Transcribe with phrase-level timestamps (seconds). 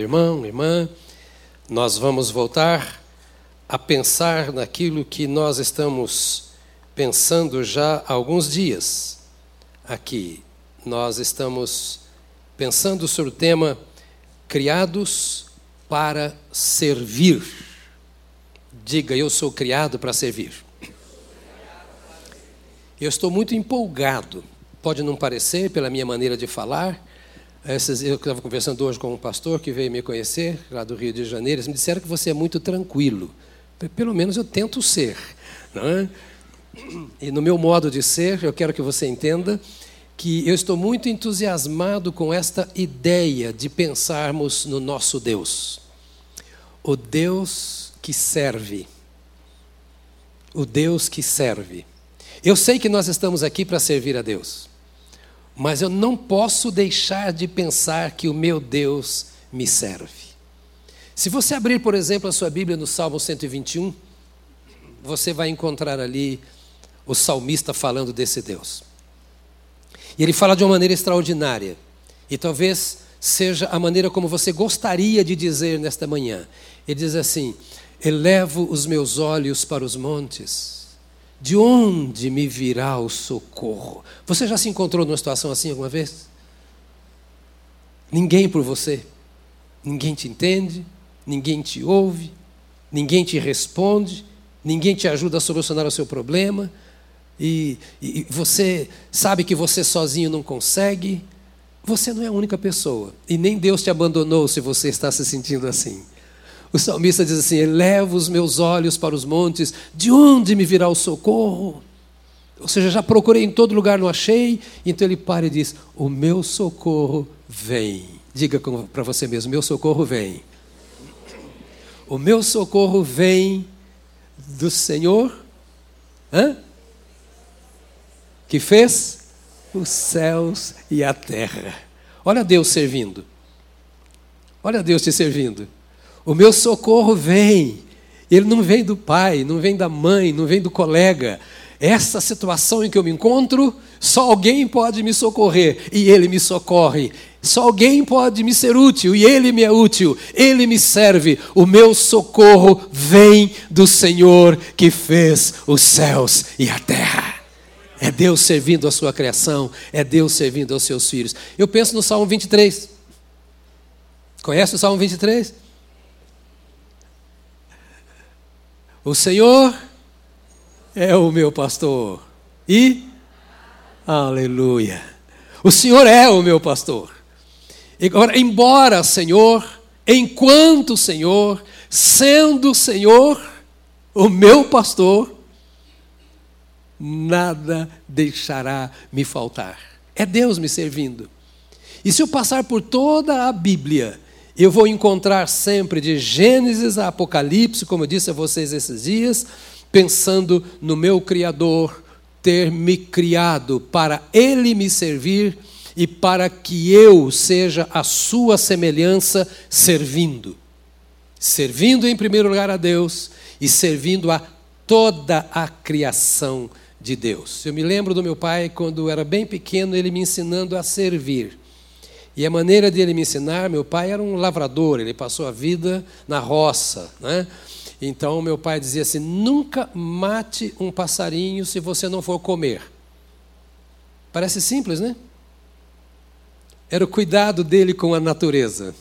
[0.00, 0.88] Irmão, irmã,
[1.68, 3.02] nós vamos voltar
[3.68, 6.52] a pensar naquilo que nós estamos
[6.94, 9.18] pensando já há alguns dias
[9.86, 10.42] aqui.
[10.86, 12.00] Nós estamos
[12.56, 13.76] pensando sobre o tema
[14.48, 15.50] criados
[15.86, 17.42] para servir.
[18.82, 20.64] Diga, eu sou criado para servir.
[22.98, 24.42] Eu estou muito empolgado.
[24.80, 27.06] Pode não parecer pela minha maneira de falar,
[27.64, 31.12] essas, eu estava conversando hoje com um pastor que veio me conhecer, lá do Rio
[31.12, 31.58] de Janeiro.
[31.58, 33.30] Eles me disseram que você é muito tranquilo.
[33.94, 35.16] Pelo menos eu tento ser.
[35.74, 36.08] É?
[37.20, 39.60] E no meu modo de ser, eu quero que você entenda
[40.16, 45.80] que eu estou muito entusiasmado com esta ideia de pensarmos no nosso Deus.
[46.82, 48.86] O Deus que serve.
[50.54, 51.84] O Deus que serve.
[52.42, 54.69] Eu sei que nós estamos aqui para servir a Deus
[55.60, 60.30] mas eu não posso deixar de pensar que o meu Deus me serve.
[61.14, 63.92] Se você abrir, por exemplo, a sua Bíblia no Salmo 121,
[65.04, 66.40] você vai encontrar ali
[67.04, 68.82] o salmista falando desse Deus.
[70.16, 71.76] E ele fala de uma maneira extraordinária,
[72.30, 76.48] e talvez seja a maneira como você gostaria de dizer nesta manhã.
[76.88, 77.54] Ele diz assim:
[78.02, 80.79] Elevo os meus olhos para os montes
[81.40, 84.04] de onde me virá o socorro?
[84.26, 86.28] Você já se encontrou numa situação assim alguma vez?
[88.12, 89.04] Ninguém por você.
[89.82, 90.84] Ninguém te entende,
[91.26, 92.30] ninguém te ouve,
[92.92, 94.26] ninguém te responde,
[94.62, 96.70] ninguém te ajuda a solucionar o seu problema,
[97.38, 101.24] e, e você sabe que você sozinho não consegue.
[101.82, 105.24] Você não é a única pessoa, e nem Deus te abandonou se você está se
[105.24, 106.04] sentindo assim.
[106.72, 110.88] O salmista diz assim: Eleva os meus olhos para os montes, de onde me virá
[110.88, 111.82] o socorro?
[112.60, 114.60] Ou seja, já procurei em todo lugar, não achei.
[114.84, 118.08] Então ele para e diz: O meu socorro vem.
[118.34, 118.60] Diga
[118.92, 120.42] para você mesmo: Meu socorro vem.
[122.06, 123.64] O meu socorro vem
[124.36, 125.34] do Senhor,
[126.32, 126.56] hã?
[128.50, 129.20] que fez
[129.72, 131.72] os céus e a terra.
[132.24, 133.24] Olha Deus servindo.
[134.60, 135.68] Olha Deus te servindo.
[136.30, 137.80] O meu socorro vem.
[138.30, 141.40] Ele não vem do pai, não vem da mãe, não vem do colega.
[141.80, 146.38] Essa situação em que eu me encontro, só alguém pode me socorrer e ele me
[146.38, 147.10] socorre.
[147.42, 150.16] Só alguém pode me ser útil e ele me é útil.
[150.32, 151.36] Ele me serve.
[151.52, 157.40] O meu socorro vem do Senhor que fez os céus e a terra.
[158.00, 161.34] É Deus servindo a sua criação, é Deus servindo aos seus filhos.
[161.58, 162.88] Eu penso no Salmo 23.
[164.44, 165.69] Conhece o Salmo 23?
[169.02, 169.74] O Senhor
[170.94, 172.22] é o meu pastor.
[172.68, 173.04] E
[174.06, 175.02] aleluia.
[175.64, 177.10] O Senhor é o meu pastor.
[178.02, 179.66] Agora, embora Senhor,
[180.06, 183.40] enquanto Senhor, sendo Senhor
[184.14, 185.34] o meu pastor,
[186.98, 189.78] nada deixará me faltar.
[190.14, 191.30] É Deus me servindo.
[192.04, 194.20] E se eu passar por toda a Bíblia,
[194.64, 199.46] eu vou encontrar sempre de Gênesis a Apocalipse, como eu disse a vocês esses dias,
[199.90, 202.02] pensando no meu Criador
[202.42, 205.56] ter me criado para Ele me servir
[205.96, 210.56] e para que eu seja a sua semelhança servindo.
[211.38, 214.42] Servindo em primeiro lugar a Deus e servindo a
[214.86, 216.70] toda a criação
[217.00, 217.64] de Deus.
[217.64, 221.59] Eu me lembro do meu pai, quando era bem pequeno, ele me ensinando a servir.
[222.36, 225.50] E a maneira de ele me ensinar, meu pai era um lavrador, ele passou a
[225.50, 227.46] vida na roça, né?
[228.00, 232.80] Então meu pai dizia assim: nunca mate um passarinho se você não for comer.
[234.32, 235.16] Parece simples, né?
[236.88, 238.94] Era o cuidado dele com a natureza.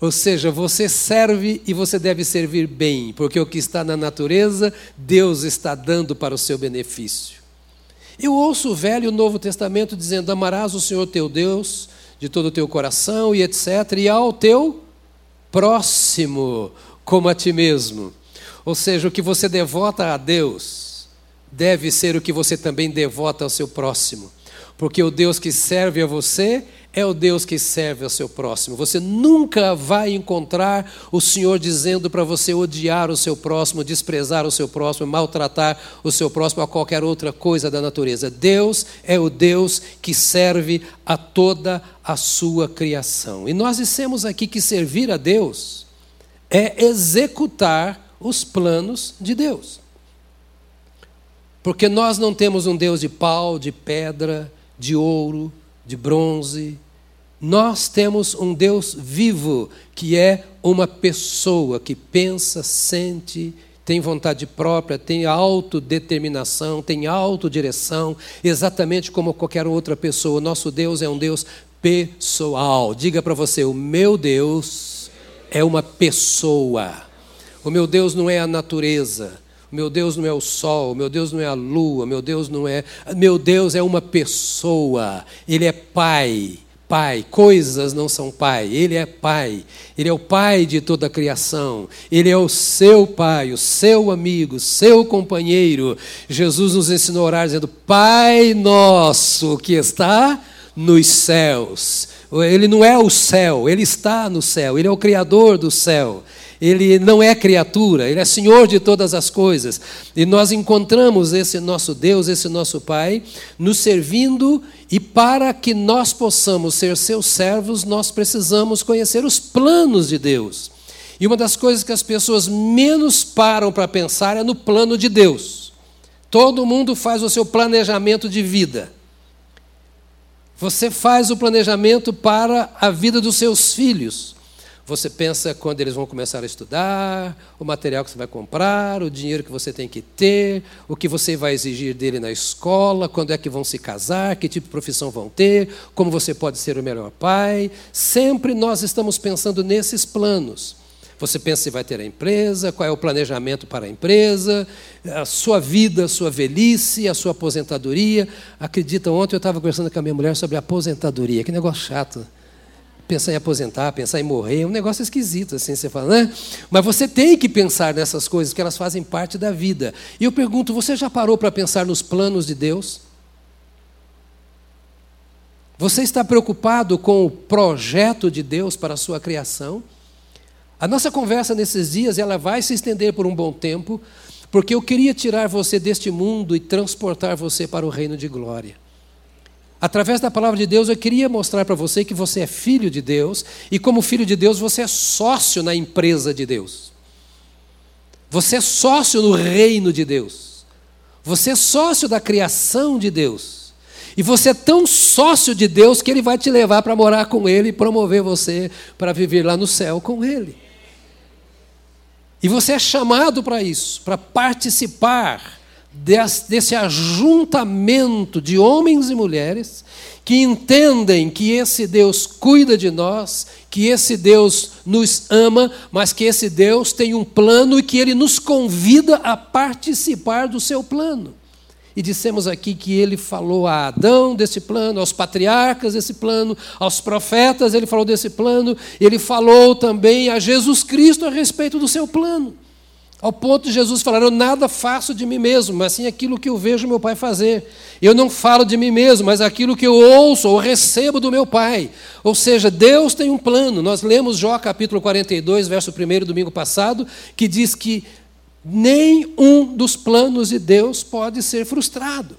[0.00, 4.72] Ou seja, você serve e você deve servir bem, porque o que está na natureza,
[4.96, 7.45] Deus está dando para o seu benefício.
[8.18, 11.88] Eu ouço o Velho e o Novo Testamento dizendo: Amarás o Senhor teu Deus
[12.18, 14.82] de todo o teu coração e etc., e ao teu
[15.52, 16.72] próximo
[17.04, 18.12] como a ti mesmo.
[18.64, 21.08] Ou seja, o que você devota a Deus
[21.52, 24.32] deve ser o que você também devota ao seu próximo.
[24.78, 28.74] Porque o Deus que serve a você é o Deus que serve ao seu próximo.
[28.74, 34.50] Você nunca vai encontrar o Senhor dizendo para você odiar o seu próximo, desprezar o
[34.50, 38.30] seu próximo, maltratar o seu próximo a qualquer outra coisa da natureza.
[38.30, 43.46] Deus é o Deus que serve a toda a sua criação.
[43.46, 45.86] E nós dissemos aqui que servir a Deus
[46.50, 49.80] é executar os planos de Deus.
[51.62, 55.52] Porque nós não temos um Deus de pau, de pedra, de ouro,
[55.84, 56.78] de bronze,
[57.40, 63.52] Nós temos um Deus vivo, que é uma pessoa que pensa, sente,
[63.84, 70.40] tem vontade própria, tem autodeterminação, tem autodireção, exatamente como qualquer outra pessoa.
[70.40, 71.44] Nosso Deus é um Deus
[71.80, 72.94] pessoal.
[72.94, 75.10] Diga para você: o meu Deus
[75.50, 77.04] é uma pessoa.
[77.62, 79.40] O meu Deus não é a natureza.
[79.76, 82.66] Meu Deus não é o sol, meu Deus não é a lua, meu Deus não
[82.66, 82.82] é.
[83.14, 85.22] Meu Deus é uma pessoa.
[85.46, 86.60] Ele é pai.
[86.88, 89.64] Pai, coisas não são pai, Ele é Pai,
[89.98, 94.08] Ele é o Pai de toda a criação, Ele é o seu Pai, o seu
[94.08, 95.98] amigo, seu companheiro.
[96.28, 100.40] Jesus nos ensinou a orar dizendo: Pai nosso que está
[100.76, 102.08] nos céus.
[102.32, 106.22] Ele não é o céu, Ele está no céu, Ele é o Criador do céu.
[106.60, 109.80] Ele não é criatura, ele é Senhor de todas as coisas.
[110.14, 113.22] E nós encontramos esse nosso Deus, esse nosso Pai,
[113.58, 120.08] nos servindo, e para que nós possamos ser seus servos, nós precisamos conhecer os planos
[120.08, 120.70] de Deus.
[121.18, 125.08] E uma das coisas que as pessoas menos param para pensar é no plano de
[125.08, 125.72] Deus.
[126.30, 128.92] Todo mundo faz o seu planejamento de vida.
[130.58, 134.35] Você faz o planejamento para a vida dos seus filhos.
[134.86, 139.10] Você pensa quando eles vão começar a estudar, o material que você vai comprar, o
[139.10, 143.32] dinheiro que você tem que ter, o que você vai exigir dele na escola, quando
[143.32, 146.78] é que vão se casar, que tipo de profissão vão ter, como você pode ser
[146.78, 147.68] o melhor pai.
[147.92, 150.76] Sempre nós estamos pensando nesses planos.
[151.18, 154.68] Você pensa se vai ter a empresa, qual é o planejamento para a empresa,
[155.04, 158.28] a sua vida, a sua velhice, a sua aposentadoria.
[158.60, 162.35] Acredita, ontem eu estava conversando com a minha mulher sobre aposentadoria, que negócio chato
[163.06, 166.32] pensar em aposentar, pensar em morrer, é um negócio esquisito, assim, você fala, né?
[166.70, 169.94] Mas você tem que pensar nessas coisas, que elas fazem parte da vida.
[170.18, 173.00] E eu pergunto, você já parou para pensar nos planos de Deus?
[175.78, 179.82] Você está preocupado com o projeto de Deus para a sua criação?
[180.80, 184.00] A nossa conversa nesses dias, ela vai se estender por um bom tempo,
[184.50, 188.85] porque eu queria tirar você deste mundo e transportar você para o reino de glória.
[189.80, 193.02] Através da palavra de Deus, eu queria mostrar para você que você é filho de
[193.02, 196.92] Deus e, como filho de Deus, você é sócio na empresa de Deus.
[198.30, 200.64] Você é sócio no reino de Deus.
[201.22, 203.66] Você é sócio da criação de Deus.
[204.16, 207.46] E você é tão sócio de Deus que Ele vai te levar para morar com
[207.46, 210.56] Ele e promover você para viver lá no céu com Ele.
[212.42, 215.58] E você é chamado para isso, para participar
[216.04, 219.84] desse ajuntamento de homens e mulheres
[220.26, 226.24] que entendem que esse Deus cuida de nós, que esse Deus nos ama, mas que
[226.24, 231.32] esse Deus tem um plano e que ele nos convida a participar do seu plano.
[231.94, 237.00] E dissemos aqui que ele falou a Adão desse plano, aos patriarcas desse plano, aos
[237.00, 242.06] profetas ele falou desse plano, ele falou também a Jesus Cristo a respeito do seu
[242.08, 242.54] plano.
[243.20, 246.48] Ao ponto de Jesus falar: Eu nada faço de mim mesmo, mas sim aquilo que
[246.48, 247.72] eu vejo meu Pai fazer.
[248.00, 251.46] Eu não falo de mim mesmo, mas aquilo que eu ouço ou recebo do meu
[251.46, 251.90] Pai.
[252.22, 253.82] Ou seja, Deus tem um plano.
[253.82, 258.04] Nós lemos Jó capítulo 42, verso 1 domingo passado, que diz que
[258.62, 262.36] nem um dos planos de Deus pode ser frustrado.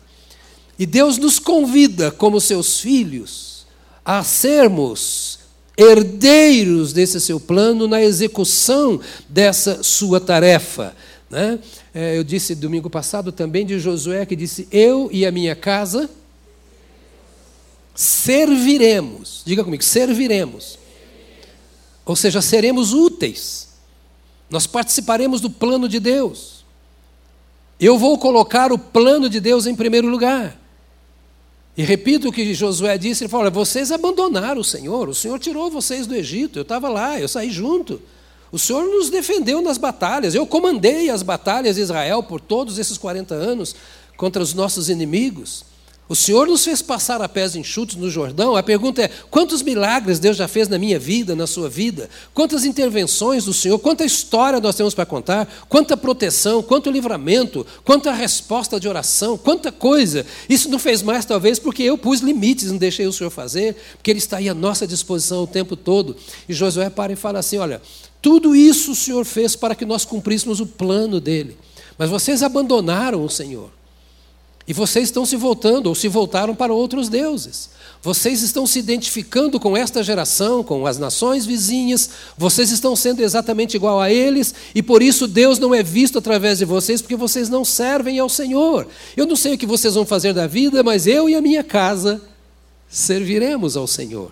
[0.78, 3.66] E Deus nos convida, como seus filhos,
[4.06, 5.37] a sermos
[5.78, 9.00] herdeiros desse seu plano na execução
[9.30, 10.96] dessa sua tarefa.
[11.30, 11.60] Né?
[11.94, 16.10] É, eu disse domingo passado também de Josué que disse: Eu e a minha casa
[17.94, 19.44] serviremos.
[19.46, 20.80] Diga comigo, serviremos.
[22.06, 23.68] Ou seja, seremos úteis.
[24.50, 26.66] Nós participaremos do plano de Deus.
[27.80, 30.58] Eu vou colocar o plano de Deus em primeiro lugar.
[31.78, 35.70] E repito o que Josué disse: ele falou, vocês abandonaram o Senhor, o Senhor tirou
[35.70, 38.02] vocês do Egito, eu estava lá, eu saí junto.
[38.52, 42.98] O Senhor nos defendeu nas batalhas, eu comandei as batalhas de Israel por todos esses
[42.98, 43.76] 40 anos
[44.16, 45.66] contra os nossos inimigos.
[46.10, 48.56] O Senhor nos fez passar a pés enxutos no Jordão.
[48.56, 52.10] A pergunta é: quantos milagres Deus já fez na minha vida, na sua vida?
[52.34, 53.78] Quantas intervenções do Senhor?
[53.80, 55.66] Quanta história nós temos para contar?
[55.68, 60.26] Quanta proteção, quanto livramento, quanta resposta de oração, quanta coisa.
[60.48, 64.10] Isso não fez mais, talvez, porque eu pus limites, não deixei o Senhor fazer, porque
[64.10, 66.16] Ele está aí à nossa disposição o tempo todo.
[66.48, 67.82] E Josué para e fala assim: olha,
[68.22, 71.58] tudo isso o Senhor fez para que nós cumpríssemos o plano dele.
[71.98, 73.72] Mas vocês abandonaram o Senhor.
[74.68, 77.70] E vocês estão se voltando, ou se voltaram para outros deuses.
[78.02, 83.76] Vocês estão se identificando com esta geração, com as nações vizinhas, vocês estão sendo exatamente
[83.76, 87.48] igual a eles, e por isso Deus não é visto através de vocês, porque vocês
[87.48, 88.88] não servem ao Senhor.
[89.16, 91.64] Eu não sei o que vocês vão fazer da vida, mas eu e a minha
[91.64, 92.22] casa
[92.90, 94.32] serviremos ao Senhor.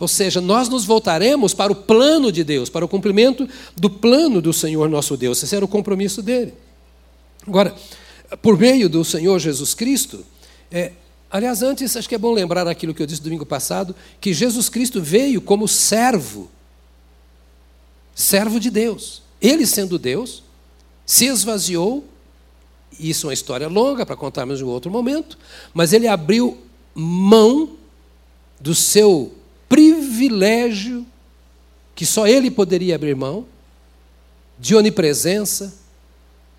[0.00, 4.40] Ou seja, nós nos voltaremos para o plano de Deus, para o cumprimento do plano
[4.40, 5.42] do Senhor nosso Deus.
[5.42, 6.54] Esse era o compromisso dele.
[7.46, 7.74] Agora,
[8.40, 10.24] por meio do Senhor Jesus Cristo,
[10.70, 10.92] é,
[11.30, 14.68] aliás, antes, acho que é bom lembrar aquilo que eu disse domingo passado, que Jesus
[14.68, 16.50] Cristo veio como servo,
[18.14, 19.22] servo de Deus.
[19.40, 20.42] Ele, sendo Deus,
[21.04, 22.04] se esvaziou,
[22.98, 25.38] isso é uma história longa para contarmos em outro momento,
[25.72, 26.58] mas ele abriu
[26.94, 27.76] mão
[28.60, 29.34] do seu
[29.68, 31.04] privilégio,
[31.94, 33.46] que só ele poderia abrir mão,
[34.58, 35.74] de onipresença,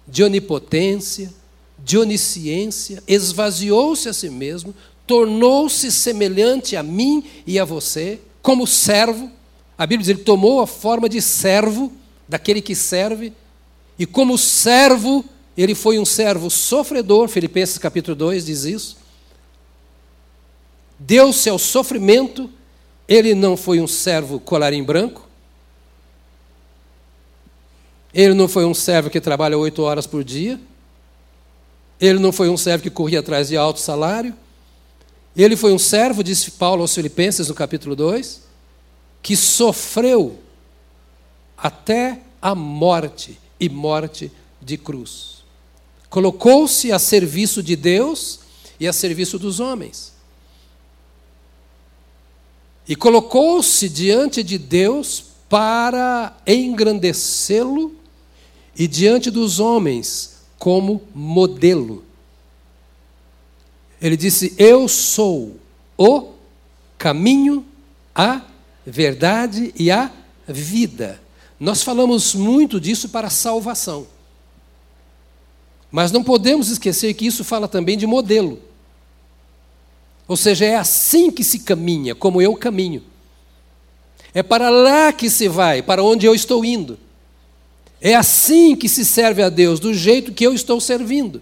[0.08, 1.34] de onipotência,
[1.78, 4.74] de onisciência, esvaziou-se a si mesmo,
[5.06, 9.32] tornou-se semelhante a mim e a você, como servo.
[9.78, 11.92] A Bíblia diz: ele tomou a forma de servo,
[12.28, 13.34] daquele que serve,
[13.98, 15.24] e como servo,
[15.58, 18.98] ele foi um servo sofredor, Filipenses capítulo 2 diz isso.
[21.00, 22.50] Deu-se ao sofrimento,
[23.08, 25.28] ele não foi um servo colarim branco,
[28.14, 30.60] ele não foi um servo que trabalha oito horas por dia,
[32.00, 34.34] ele não foi um servo que corria atrás de alto salário,
[35.36, 38.42] ele foi um servo, disse Paulo aos Filipenses no capítulo 2,
[39.22, 40.40] que sofreu
[41.58, 45.44] até a morte e morte de cruz.
[46.10, 48.40] Colocou-se a serviço de Deus
[48.80, 50.14] e a serviço dos homens.
[52.88, 57.96] E colocou-se diante de Deus para engrandecê-lo
[58.78, 62.04] e diante dos homens como modelo.
[64.02, 65.60] Ele disse: Eu sou
[65.98, 66.34] o
[66.98, 67.66] caminho,
[68.14, 68.42] a
[68.86, 70.12] verdade e a
[70.48, 71.22] vida.
[71.60, 74.08] Nós falamos muito disso para salvação.
[75.92, 78.60] Mas não podemos esquecer que isso fala também de modelo.
[80.28, 83.04] Ou seja, é assim que se caminha, como eu caminho.
[84.34, 87.00] É para lá que se vai, para onde eu estou indo.
[88.08, 91.42] É assim que se serve a Deus, do jeito que eu estou servindo.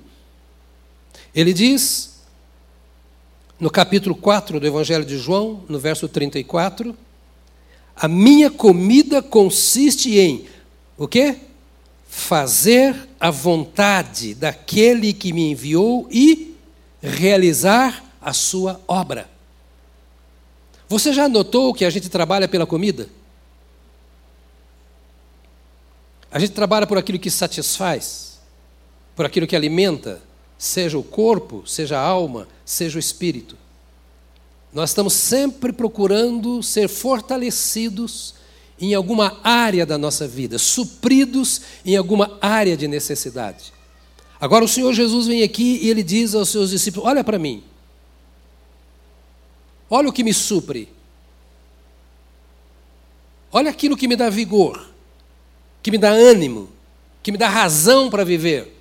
[1.35, 2.21] Ele diz,
[3.59, 6.95] no capítulo 4 do Evangelho de João, no verso 34,
[7.93, 10.45] a minha comida consiste em
[10.97, 11.35] o quê?
[12.07, 16.55] Fazer a vontade daquele que me enviou e
[17.01, 19.29] realizar a sua obra.
[20.87, 23.09] Você já notou que a gente trabalha pela comida?
[26.33, 28.39] A gente trabalha por aquilo que satisfaz,
[29.15, 30.19] por aquilo que alimenta,
[30.57, 33.55] seja o corpo, seja a alma, seja o espírito.
[34.73, 38.33] Nós estamos sempre procurando ser fortalecidos
[38.81, 43.71] em alguma área da nossa vida, supridos em alguma área de necessidade.
[44.41, 47.63] Agora o Senhor Jesus vem aqui e ele diz aos seus discípulos: Olha para mim,
[49.87, 50.89] olha o que me supre,
[53.51, 54.92] olha aquilo que me dá vigor,
[55.83, 56.69] que me dá ânimo,
[57.21, 58.75] que me dá razão para viver.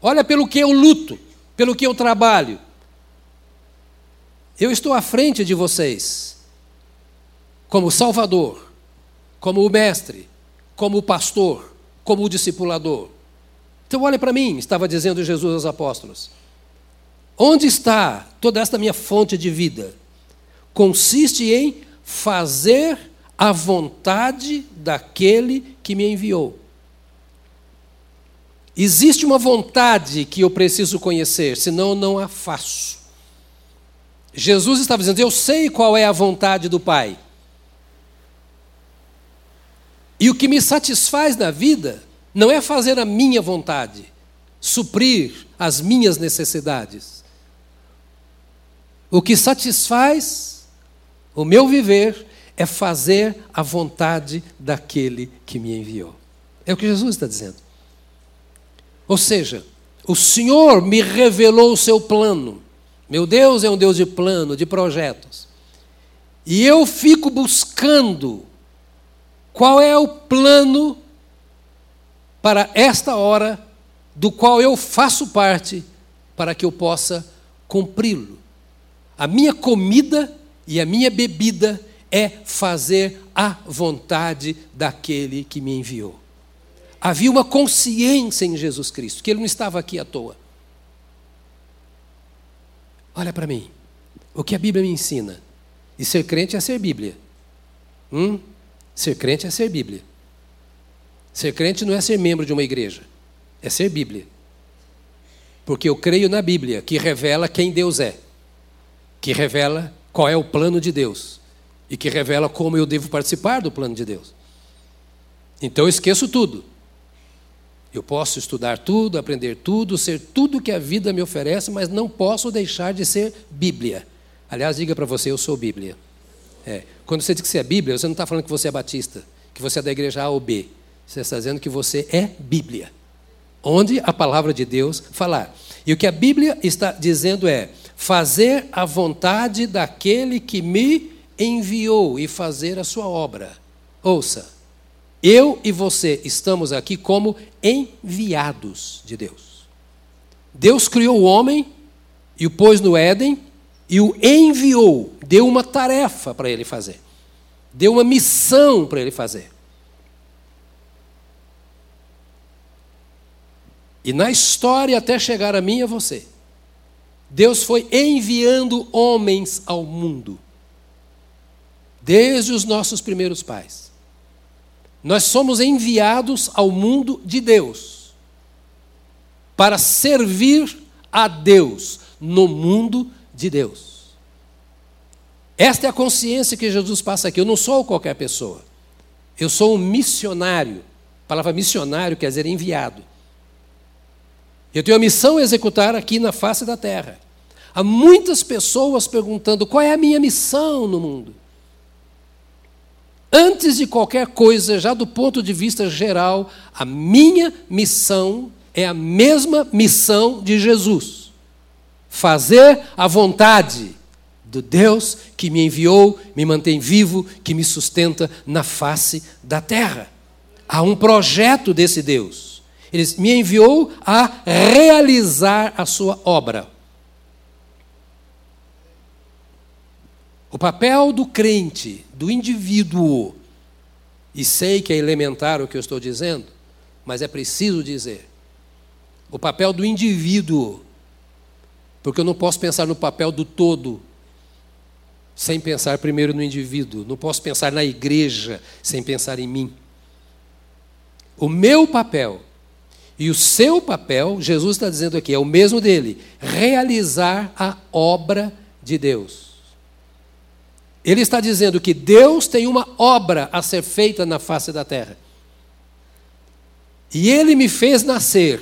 [0.00, 1.18] Olha pelo que eu luto,
[1.54, 2.58] pelo que eu trabalho,
[4.58, 6.38] eu estou à frente de vocês,
[7.68, 8.72] como Salvador,
[9.38, 10.28] como o Mestre,
[10.74, 13.08] como o pastor, como o discipulador.
[13.86, 16.30] Então, olhe para mim, estava dizendo Jesus aos apóstolos.
[17.36, 19.94] Onde está toda esta minha fonte de vida?
[20.72, 22.98] Consiste em fazer
[23.38, 26.58] a vontade daquele que me enviou.
[28.76, 32.98] Existe uma vontade que eu preciso conhecer, senão eu não a faço.
[34.34, 37.18] Jesus estava dizendo: Eu sei qual é a vontade do Pai.
[40.20, 42.02] E o que me satisfaz na vida
[42.34, 44.12] não é fazer a minha vontade,
[44.60, 47.24] suprir as minhas necessidades.
[49.10, 50.66] O que satisfaz
[51.34, 52.26] o meu viver
[52.56, 56.14] é fazer a vontade daquele que me enviou.
[56.64, 57.56] É o que Jesus está dizendo.
[59.06, 59.64] Ou seja,
[60.06, 62.62] o Senhor me revelou o seu plano.
[63.08, 65.46] Meu Deus é um Deus de plano, de projetos.
[66.44, 68.44] E eu fico buscando
[69.52, 70.98] qual é o plano
[72.40, 73.58] para esta hora,
[74.14, 75.84] do qual eu faço parte,
[76.36, 77.26] para que eu possa
[77.66, 78.38] cumpri-lo.
[79.18, 80.32] A minha comida
[80.66, 86.18] e a minha bebida é fazer a vontade daquele que me enviou.
[87.00, 90.36] Havia uma consciência em Jesus Cristo, que ele não estava aqui à toa.
[93.14, 93.70] Olha para mim.
[94.34, 95.40] O que a Bíblia me ensina?
[95.98, 97.16] E ser crente é ser Bíblia.
[98.12, 98.38] Hum?
[98.94, 100.02] Ser crente é ser Bíblia.
[101.32, 103.02] Ser crente não é ser membro de uma igreja,
[103.60, 104.26] é ser Bíblia.
[105.66, 108.16] Porque eu creio na Bíblia, que revela quem Deus é,
[109.20, 111.35] que revela qual é o plano de Deus,
[111.88, 114.34] e que revela como eu devo participar do plano de Deus.
[115.60, 116.64] Então eu esqueço tudo.
[117.92, 122.08] Eu posso estudar tudo, aprender tudo, ser tudo que a vida me oferece, mas não
[122.08, 124.06] posso deixar de ser Bíblia.
[124.50, 125.96] Aliás, diga para você, eu sou Bíblia.
[126.66, 126.82] É.
[127.06, 129.22] Quando você diz que você é Bíblia, você não está falando que você é batista,
[129.54, 130.66] que você é da igreja A ou B.
[131.06, 132.92] Você está dizendo que você é Bíblia.
[133.62, 135.56] Onde a palavra de Deus falar.
[135.86, 142.18] E o que a Bíblia está dizendo é: fazer a vontade daquele que me enviou
[142.18, 143.56] e fazer a sua obra.
[144.02, 144.54] Ouça,
[145.22, 149.66] eu e você estamos aqui como enviados de Deus.
[150.52, 151.66] Deus criou o homem
[152.38, 153.42] e o pôs no Éden
[153.88, 157.00] e o enviou, deu uma tarefa para ele fazer,
[157.72, 159.50] deu uma missão para ele fazer.
[164.04, 166.26] E na história, até chegar a mim e a você,
[167.28, 170.38] Deus foi enviando homens ao mundo,
[172.06, 173.90] desde os nossos primeiros pais.
[175.02, 178.14] Nós somos enviados ao mundo de Deus,
[179.56, 180.78] para servir
[181.10, 184.14] a Deus no mundo de Deus.
[185.58, 187.40] Esta é a consciência que Jesus passa aqui.
[187.40, 188.64] Eu não sou qualquer pessoa.
[189.38, 190.84] Eu sou um missionário.
[191.24, 193.02] A palavra missionário quer dizer enviado.
[194.72, 197.18] Eu tenho a missão a executar aqui na face da terra.
[197.74, 201.34] Há muitas pessoas perguntando qual é a minha missão no mundo.
[203.38, 208.94] Antes de qualquer coisa, já do ponto de vista geral, a minha missão é a
[208.94, 211.32] mesma missão de Jesus:
[212.08, 213.94] fazer a vontade
[214.42, 220.08] do Deus que me enviou, me mantém vivo, que me sustenta na face da terra.
[220.66, 222.62] Há um projeto desse Deus.
[222.90, 226.66] Ele me enviou a realizar a sua obra.
[230.50, 233.34] O papel do crente, do indivíduo,
[234.34, 236.46] e sei que é elementar o que eu estou dizendo,
[237.04, 238.28] mas é preciso dizer.
[239.30, 240.82] O papel do indivíduo,
[242.02, 244.00] porque eu não posso pensar no papel do todo
[245.34, 249.72] sem pensar primeiro no indivíduo, não posso pensar na igreja sem pensar em mim.
[251.36, 252.40] O meu papel
[253.18, 258.52] e o seu papel, Jesus está dizendo aqui, é o mesmo dele: realizar a obra
[258.82, 259.45] de Deus.
[261.06, 265.16] Ele está dizendo que Deus tem uma obra a ser feita na face da terra.
[267.14, 268.60] E ele me fez nascer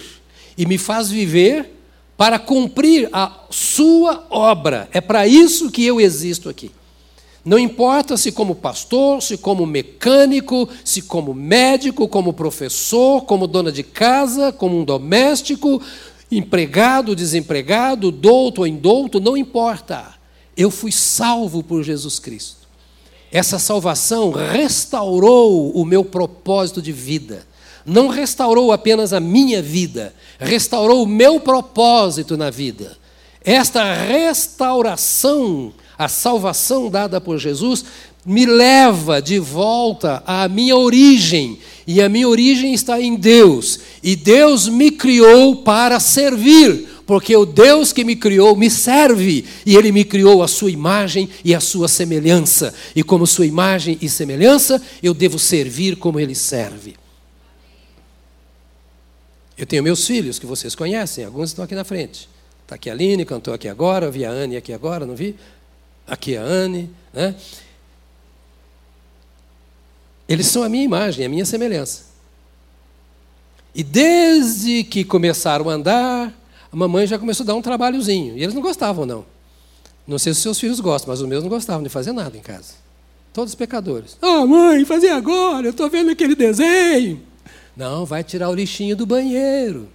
[0.56, 1.70] e me faz viver
[2.18, 4.90] para cumprir a sua obra.
[4.92, 6.70] É para isso que eu existo aqui.
[7.42, 13.72] Não importa se como pastor, se como mecânico, se como médico, como professor, como dona
[13.72, 15.80] de casa, como um doméstico,
[16.30, 20.22] empregado, desempregado, douto ou indouto, não importa.
[20.56, 22.64] Eu fui salvo por Jesus Cristo.
[23.32, 27.46] Essa salvação restaurou o meu propósito de vida.
[27.84, 32.96] Não restaurou apenas a minha vida, restaurou o meu propósito na vida.
[33.44, 37.84] Esta restauração a salvação dada por Jesus
[38.26, 41.58] me leva de volta à minha origem.
[41.86, 43.78] E a minha origem está em Deus.
[44.02, 49.44] E Deus me criou para servir, porque o Deus que me criou me serve.
[49.64, 52.74] E Ele me criou a sua imagem e a sua semelhança.
[52.94, 56.96] E como sua imagem e semelhança, eu devo servir como Ele serve.
[59.56, 62.28] Eu tenho meus filhos, que vocês conhecem, alguns estão aqui na frente.
[62.62, 65.36] Está aqui a Aline, cantou aqui agora, vi a Anne aqui agora, não vi?
[66.06, 67.34] aqui a Anne, né?
[70.28, 72.04] Eles são a minha imagem, a minha semelhança.
[73.74, 76.32] E desde que começaram a andar,
[76.74, 78.36] a mamãe já começou a dar um trabalhozinho.
[78.36, 79.24] E eles não gostavam, não.
[80.04, 82.40] Não sei se seus filhos gostam, mas os meus não gostavam de fazer nada em
[82.40, 82.74] casa.
[83.32, 84.18] Todos pecadores.
[84.20, 87.22] Ah, oh, mãe, fazer agora, eu estou vendo aquele desenho.
[87.76, 89.88] Não, vai tirar o lixinho do banheiro.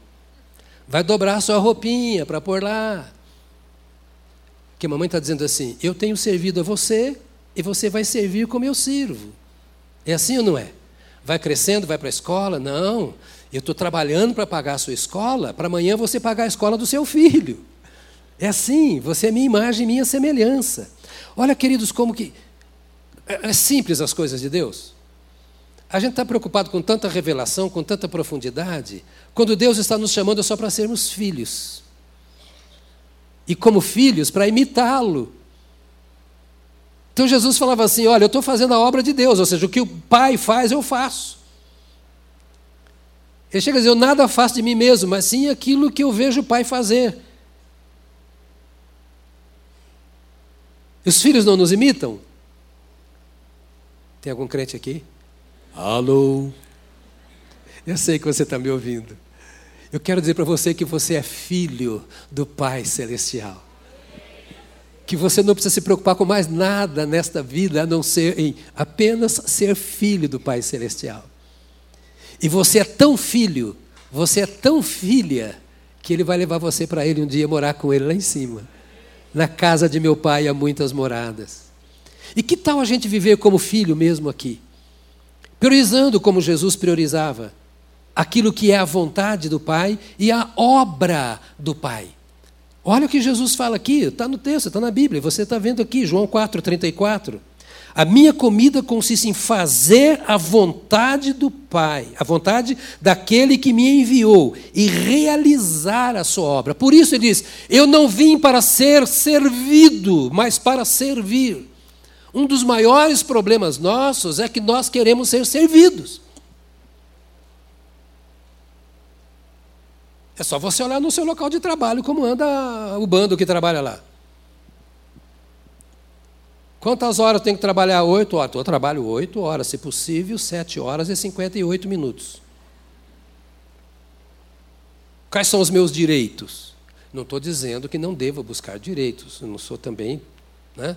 [0.87, 3.11] Vai dobrar a sua roupinha para pôr lá.
[4.79, 7.19] Que a mamãe está dizendo assim: eu tenho servido a você
[7.57, 9.33] e você vai servir como eu sirvo.
[10.05, 10.71] É assim ou não é?
[11.25, 12.57] Vai crescendo, vai para a escola?
[12.57, 13.13] Não.
[13.51, 16.85] Eu estou trabalhando para pagar a sua escola, para amanhã você pagar a escola do
[16.85, 17.65] seu filho.
[18.39, 20.89] É assim, você é minha imagem, minha semelhança.
[21.35, 22.31] Olha, queridos, como que.
[23.27, 24.93] É, é simples as coisas de Deus.
[25.89, 30.43] A gente está preocupado com tanta revelação, com tanta profundidade, quando Deus está nos chamando
[30.43, 31.81] só para sermos filhos
[33.47, 35.33] e como filhos para imitá-lo.
[37.11, 39.69] Então Jesus falava assim: Olha, eu estou fazendo a obra de Deus, ou seja, o
[39.69, 41.38] que o Pai faz, eu faço.
[43.51, 46.11] Ele chega a dizer: Eu nada faço de mim mesmo, mas sim aquilo que eu
[46.11, 47.17] vejo o Pai fazer.
[51.05, 52.19] Os filhos não nos imitam?
[54.21, 55.03] Tem algum crente aqui?
[55.73, 56.49] Alô?
[57.87, 59.17] Eu sei que você está me ouvindo.
[59.91, 63.65] Eu quero dizer para você que você é filho do Pai Celestial.
[65.07, 68.55] Que você não precisa se preocupar com mais nada nesta vida a não ser em
[68.75, 71.28] apenas ser filho do Pai Celestial.
[72.41, 73.75] E você é tão filho,
[74.11, 75.57] você é tão filha,
[76.01, 78.67] que Ele vai levar você para Ele um dia morar com Ele lá em cima.
[79.33, 81.69] Na casa de meu Pai há muitas moradas.
[82.35, 84.59] E que tal a gente viver como filho mesmo aqui?
[85.59, 87.53] Priorizando como Jesus priorizava
[88.15, 92.07] aquilo que é a vontade do Pai e a obra do Pai.
[92.83, 95.81] Olha o que Jesus fala aqui, está no texto, está na Bíblia, você está vendo
[95.81, 97.39] aqui, João 4,34.
[97.99, 103.99] A minha comida consiste em fazer a vontade do Pai, a vontade daquele que me
[103.99, 106.73] enviou, e realizar a sua obra.
[106.73, 111.69] Por isso ele diz: Eu não vim para ser servido, mas para servir.
[112.33, 116.21] Um dos maiores problemas nossos é que nós queremos ser servidos.
[120.37, 123.81] É só você olhar no seu local de trabalho como anda o bando que trabalha
[123.81, 123.99] lá.
[126.79, 128.03] Quantas horas tem que trabalhar?
[128.03, 128.55] Oito horas.
[128.55, 132.41] Eu trabalho oito horas, se possível, sete horas e cinquenta e oito minutos.
[135.29, 136.73] Quais são os meus direitos?
[137.11, 139.41] Não estou dizendo que não devo buscar direitos.
[139.41, 140.21] Eu não sou também.
[140.75, 140.95] Né?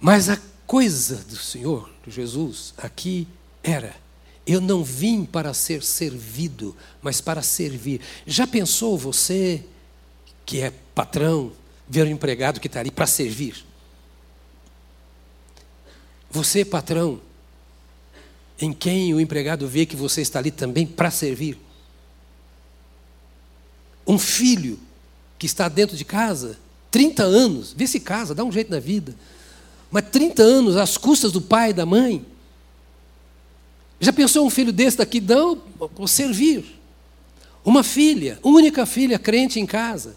[0.00, 3.28] Mas a coisa do Senhor, de Jesus, aqui
[3.62, 3.94] era
[4.46, 8.00] eu não vim para ser servido, mas para servir.
[8.26, 9.62] Já pensou você,
[10.44, 11.52] que é patrão,
[11.88, 13.64] ver um empregado que está ali para servir?
[16.30, 17.20] Você, patrão,
[18.60, 21.58] em quem o empregado vê que você está ali também para servir?
[24.06, 24.78] Um filho
[25.38, 26.58] que está dentro de casa,
[26.90, 29.14] 30 anos, vê se casa, dá um jeito na vida,
[29.90, 32.24] mas 30 anos às custas do pai e da mãe,
[34.00, 35.20] já pensou um filho desse daqui?
[35.20, 36.64] Não, vou servir.
[37.62, 40.16] Uma filha, única filha crente em casa.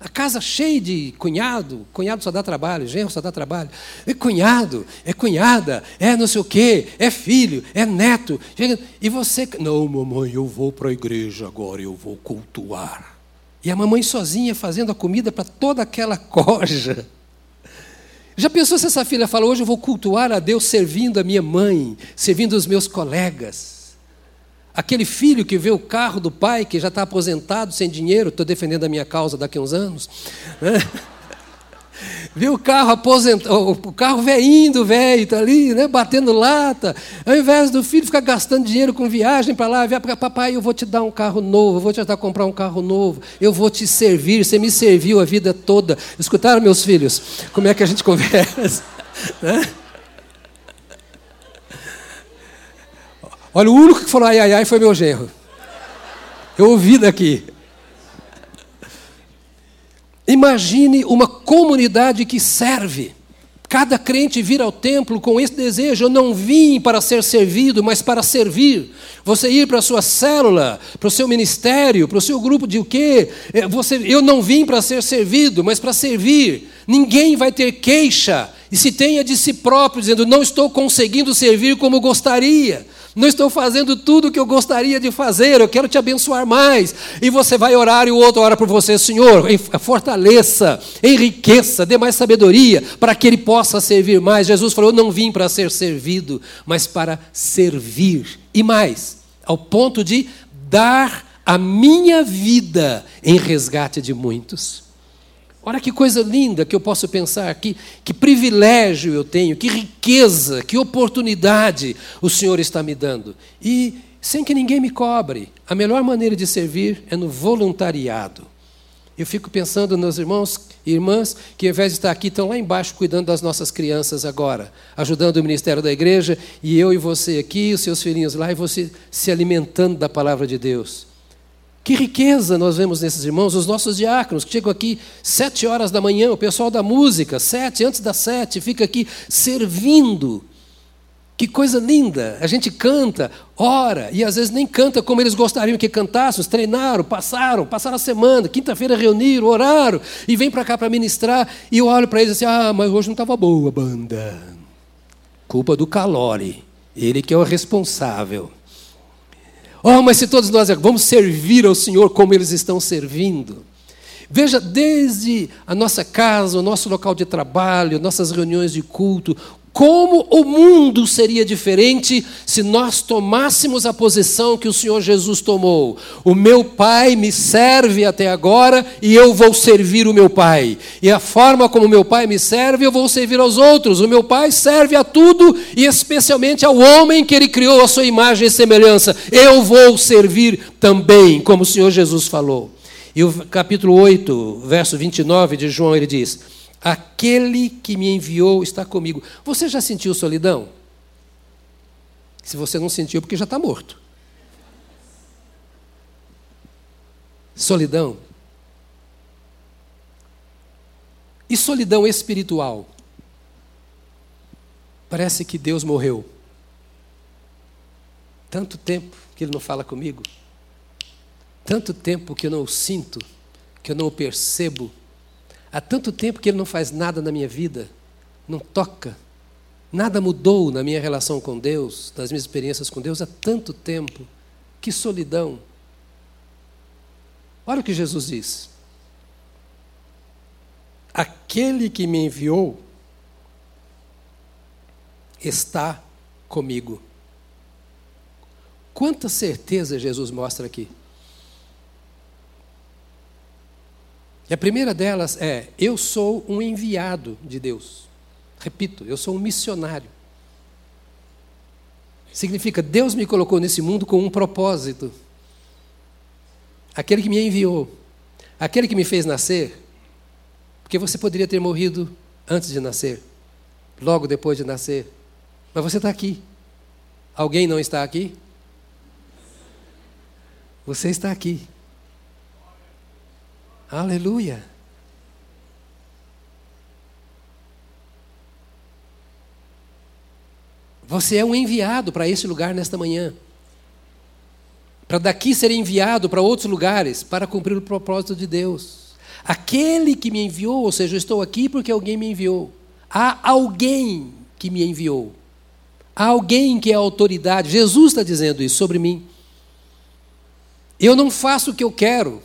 [0.00, 3.68] A casa cheia de cunhado, cunhado só dá trabalho, genro só dá trabalho.
[4.06, 8.40] É cunhado, é cunhada, é não sei o quê, é filho, é neto.
[9.02, 13.18] E você, não, mamãe, eu vou para a igreja agora, eu vou cultuar.
[13.64, 17.04] E a mamãe sozinha fazendo a comida para toda aquela coja.
[18.36, 21.42] Já pensou se essa filha fala, hoje eu vou cultuar a Deus servindo a minha
[21.42, 23.77] mãe, servindo os meus colegas?
[24.78, 28.46] Aquele filho que vê o carro do pai, que já está aposentado, sem dinheiro, estou
[28.46, 30.08] defendendo a minha causa daqui a uns anos.
[30.62, 30.74] Né?
[32.32, 36.94] Vê o carro aposentado, o carro veinho velho, está ali, né, batendo lata.
[37.26, 40.72] Ao invés do filho ficar gastando dinheiro com viagem para lá, para papai, eu vou
[40.72, 43.52] te dar um carro novo, eu vou te ajudar a comprar um carro novo, eu
[43.52, 45.98] vou te servir, você me serviu a vida toda.
[46.20, 47.20] Escutaram, meus filhos?
[47.52, 48.84] Como é que a gente conversa?
[49.42, 49.68] Né?
[53.58, 55.28] Olha, o único que falou ai, ai, ai foi meu genro.
[56.56, 57.42] Eu ouvi daqui.
[60.28, 63.10] Imagine uma comunidade que serve.
[63.68, 68.00] Cada crente vir ao templo com esse desejo: eu não vim para ser servido, mas
[68.00, 68.94] para servir.
[69.24, 72.78] Você ir para a sua célula, para o seu ministério, para o seu grupo de
[72.78, 73.28] o quê?
[73.52, 76.70] É, você, eu não vim para ser servido, mas para servir.
[76.86, 81.74] Ninguém vai ter queixa, e se tenha de si próprio, dizendo: não estou conseguindo servir
[81.74, 82.86] como gostaria
[83.18, 86.94] não estou fazendo tudo o que eu gostaria de fazer, eu quero te abençoar mais.
[87.20, 89.44] E você vai orar e o outro ora por você, Senhor,
[89.80, 94.46] fortaleça, enriqueça, dê mais sabedoria para que ele possa servir mais.
[94.46, 98.38] Jesus falou: Eu não vim para ser servido, mas para servir.
[98.54, 100.28] E mais, ao ponto de
[100.70, 104.87] dar a minha vida em resgate de muitos.
[105.68, 110.62] Olha que coisa linda que eu posso pensar, que, que privilégio eu tenho, que riqueza,
[110.62, 113.36] que oportunidade o Senhor está me dando.
[113.60, 115.52] E sem que ninguém me cobre.
[115.68, 118.46] A melhor maneira de servir é no voluntariado.
[119.18, 122.56] Eu fico pensando nos irmãos e irmãs que, ao invés de estar aqui, estão lá
[122.56, 127.36] embaixo cuidando das nossas crianças agora, ajudando o ministério da igreja, e eu e você
[127.36, 131.07] aqui, os seus filhinhos lá, e você se alimentando da palavra de Deus.
[131.88, 136.02] Que riqueza nós vemos nesses irmãos, os nossos diáconos, que chegam aqui sete horas da
[136.02, 140.44] manhã, o pessoal da música, sete, antes das sete, fica aqui servindo.
[141.34, 142.36] Que coisa linda!
[142.42, 147.02] A gente canta, ora, e às vezes nem canta como eles gostariam que cantássemos, treinaram,
[147.02, 149.98] passaram, passaram a semana, quinta-feira reuniram, oraram,
[150.28, 153.08] e vem para cá para ministrar, e eu olho para eles assim, ah, mas hoje
[153.08, 154.38] não estava boa a banda.
[155.48, 156.62] Culpa do Calore,
[156.94, 158.57] ele que é o responsável.
[159.82, 163.64] Oh, mas se todos nós vamos servir ao Senhor como eles estão servindo.
[164.30, 169.36] Veja, desde a nossa casa, o nosso local de trabalho, nossas reuniões de culto,
[169.78, 175.96] como o mundo seria diferente se nós tomássemos a posição que o Senhor Jesus tomou.
[176.24, 180.76] O meu Pai me serve até agora e eu vou servir o meu Pai.
[181.00, 184.00] E a forma como o meu Pai me serve, eu vou servir aos outros.
[184.00, 188.04] O meu Pai serve a tudo e especialmente ao homem que ele criou a sua
[188.04, 189.14] imagem e semelhança.
[189.30, 192.68] Eu vou servir também, como o Senhor Jesus falou.
[193.14, 198.84] E o capítulo 8, verso 29 de João, ele diz: Aquele que me enviou está
[198.84, 199.22] comigo.
[199.44, 200.68] Você já sentiu solidão?
[202.42, 204.00] Se você não sentiu, porque já está morto.
[207.54, 208.16] Solidão.
[211.50, 212.86] E solidão espiritual.
[215.10, 216.24] Parece que Deus morreu.
[218.50, 220.22] Tanto tempo que Ele não fala comigo.
[221.64, 223.18] Tanto tempo que eu não o sinto,
[223.82, 224.90] que eu não o percebo
[225.72, 227.88] Há tanto tempo que ele não faz nada na minha vida,
[228.46, 229.16] não toca.
[229.92, 234.26] Nada mudou na minha relação com Deus, nas minhas experiências com Deus há tanto tempo.
[234.80, 235.58] Que solidão.
[237.66, 238.70] Olha o que Jesus diz.
[241.12, 242.80] Aquele que me enviou
[245.42, 246.02] está
[246.48, 247.02] comigo.
[248.94, 250.88] Quanta certeza Jesus mostra aqui.
[254.48, 258.08] E a primeira delas é: eu sou um enviado de Deus.
[258.58, 260.08] Repito, eu sou um missionário.
[262.32, 265.12] Significa, Deus me colocou nesse mundo com um propósito.
[266.94, 267.90] Aquele que me enviou,
[268.58, 269.80] aquele que me fez nascer,
[270.82, 272.10] porque você poderia ter morrido
[272.48, 273.22] antes de nascer,
[274.00, 275.06] logo depois de nascer,
[275.72, 276.42] mas você está aqui.
[277.36, 278.34] Alguém não está aqui?
[280.86, 281.68] Você está aqui.
[283.90, 284.62] Aleluia.
[291.06, 293.32] Você é um enviado para esse lugar nesta manhã.
[295.06, 299.14] Para daqui ser enviado para outros lugares para cumprir o propósito de Deus.
[299.42, 302.70] Aquele que me enviou, ou seja, eu estou aqui porque alguém me enviou.
[303.08, 305.32] Há alguém que me enviou.
[306.14, 307.70] Há alguém que é autoridade.
[307.70, 309.26] Jesus está dizendo isso sobre mim.
[311.00, 312.42] Eu não faço o que eu quero,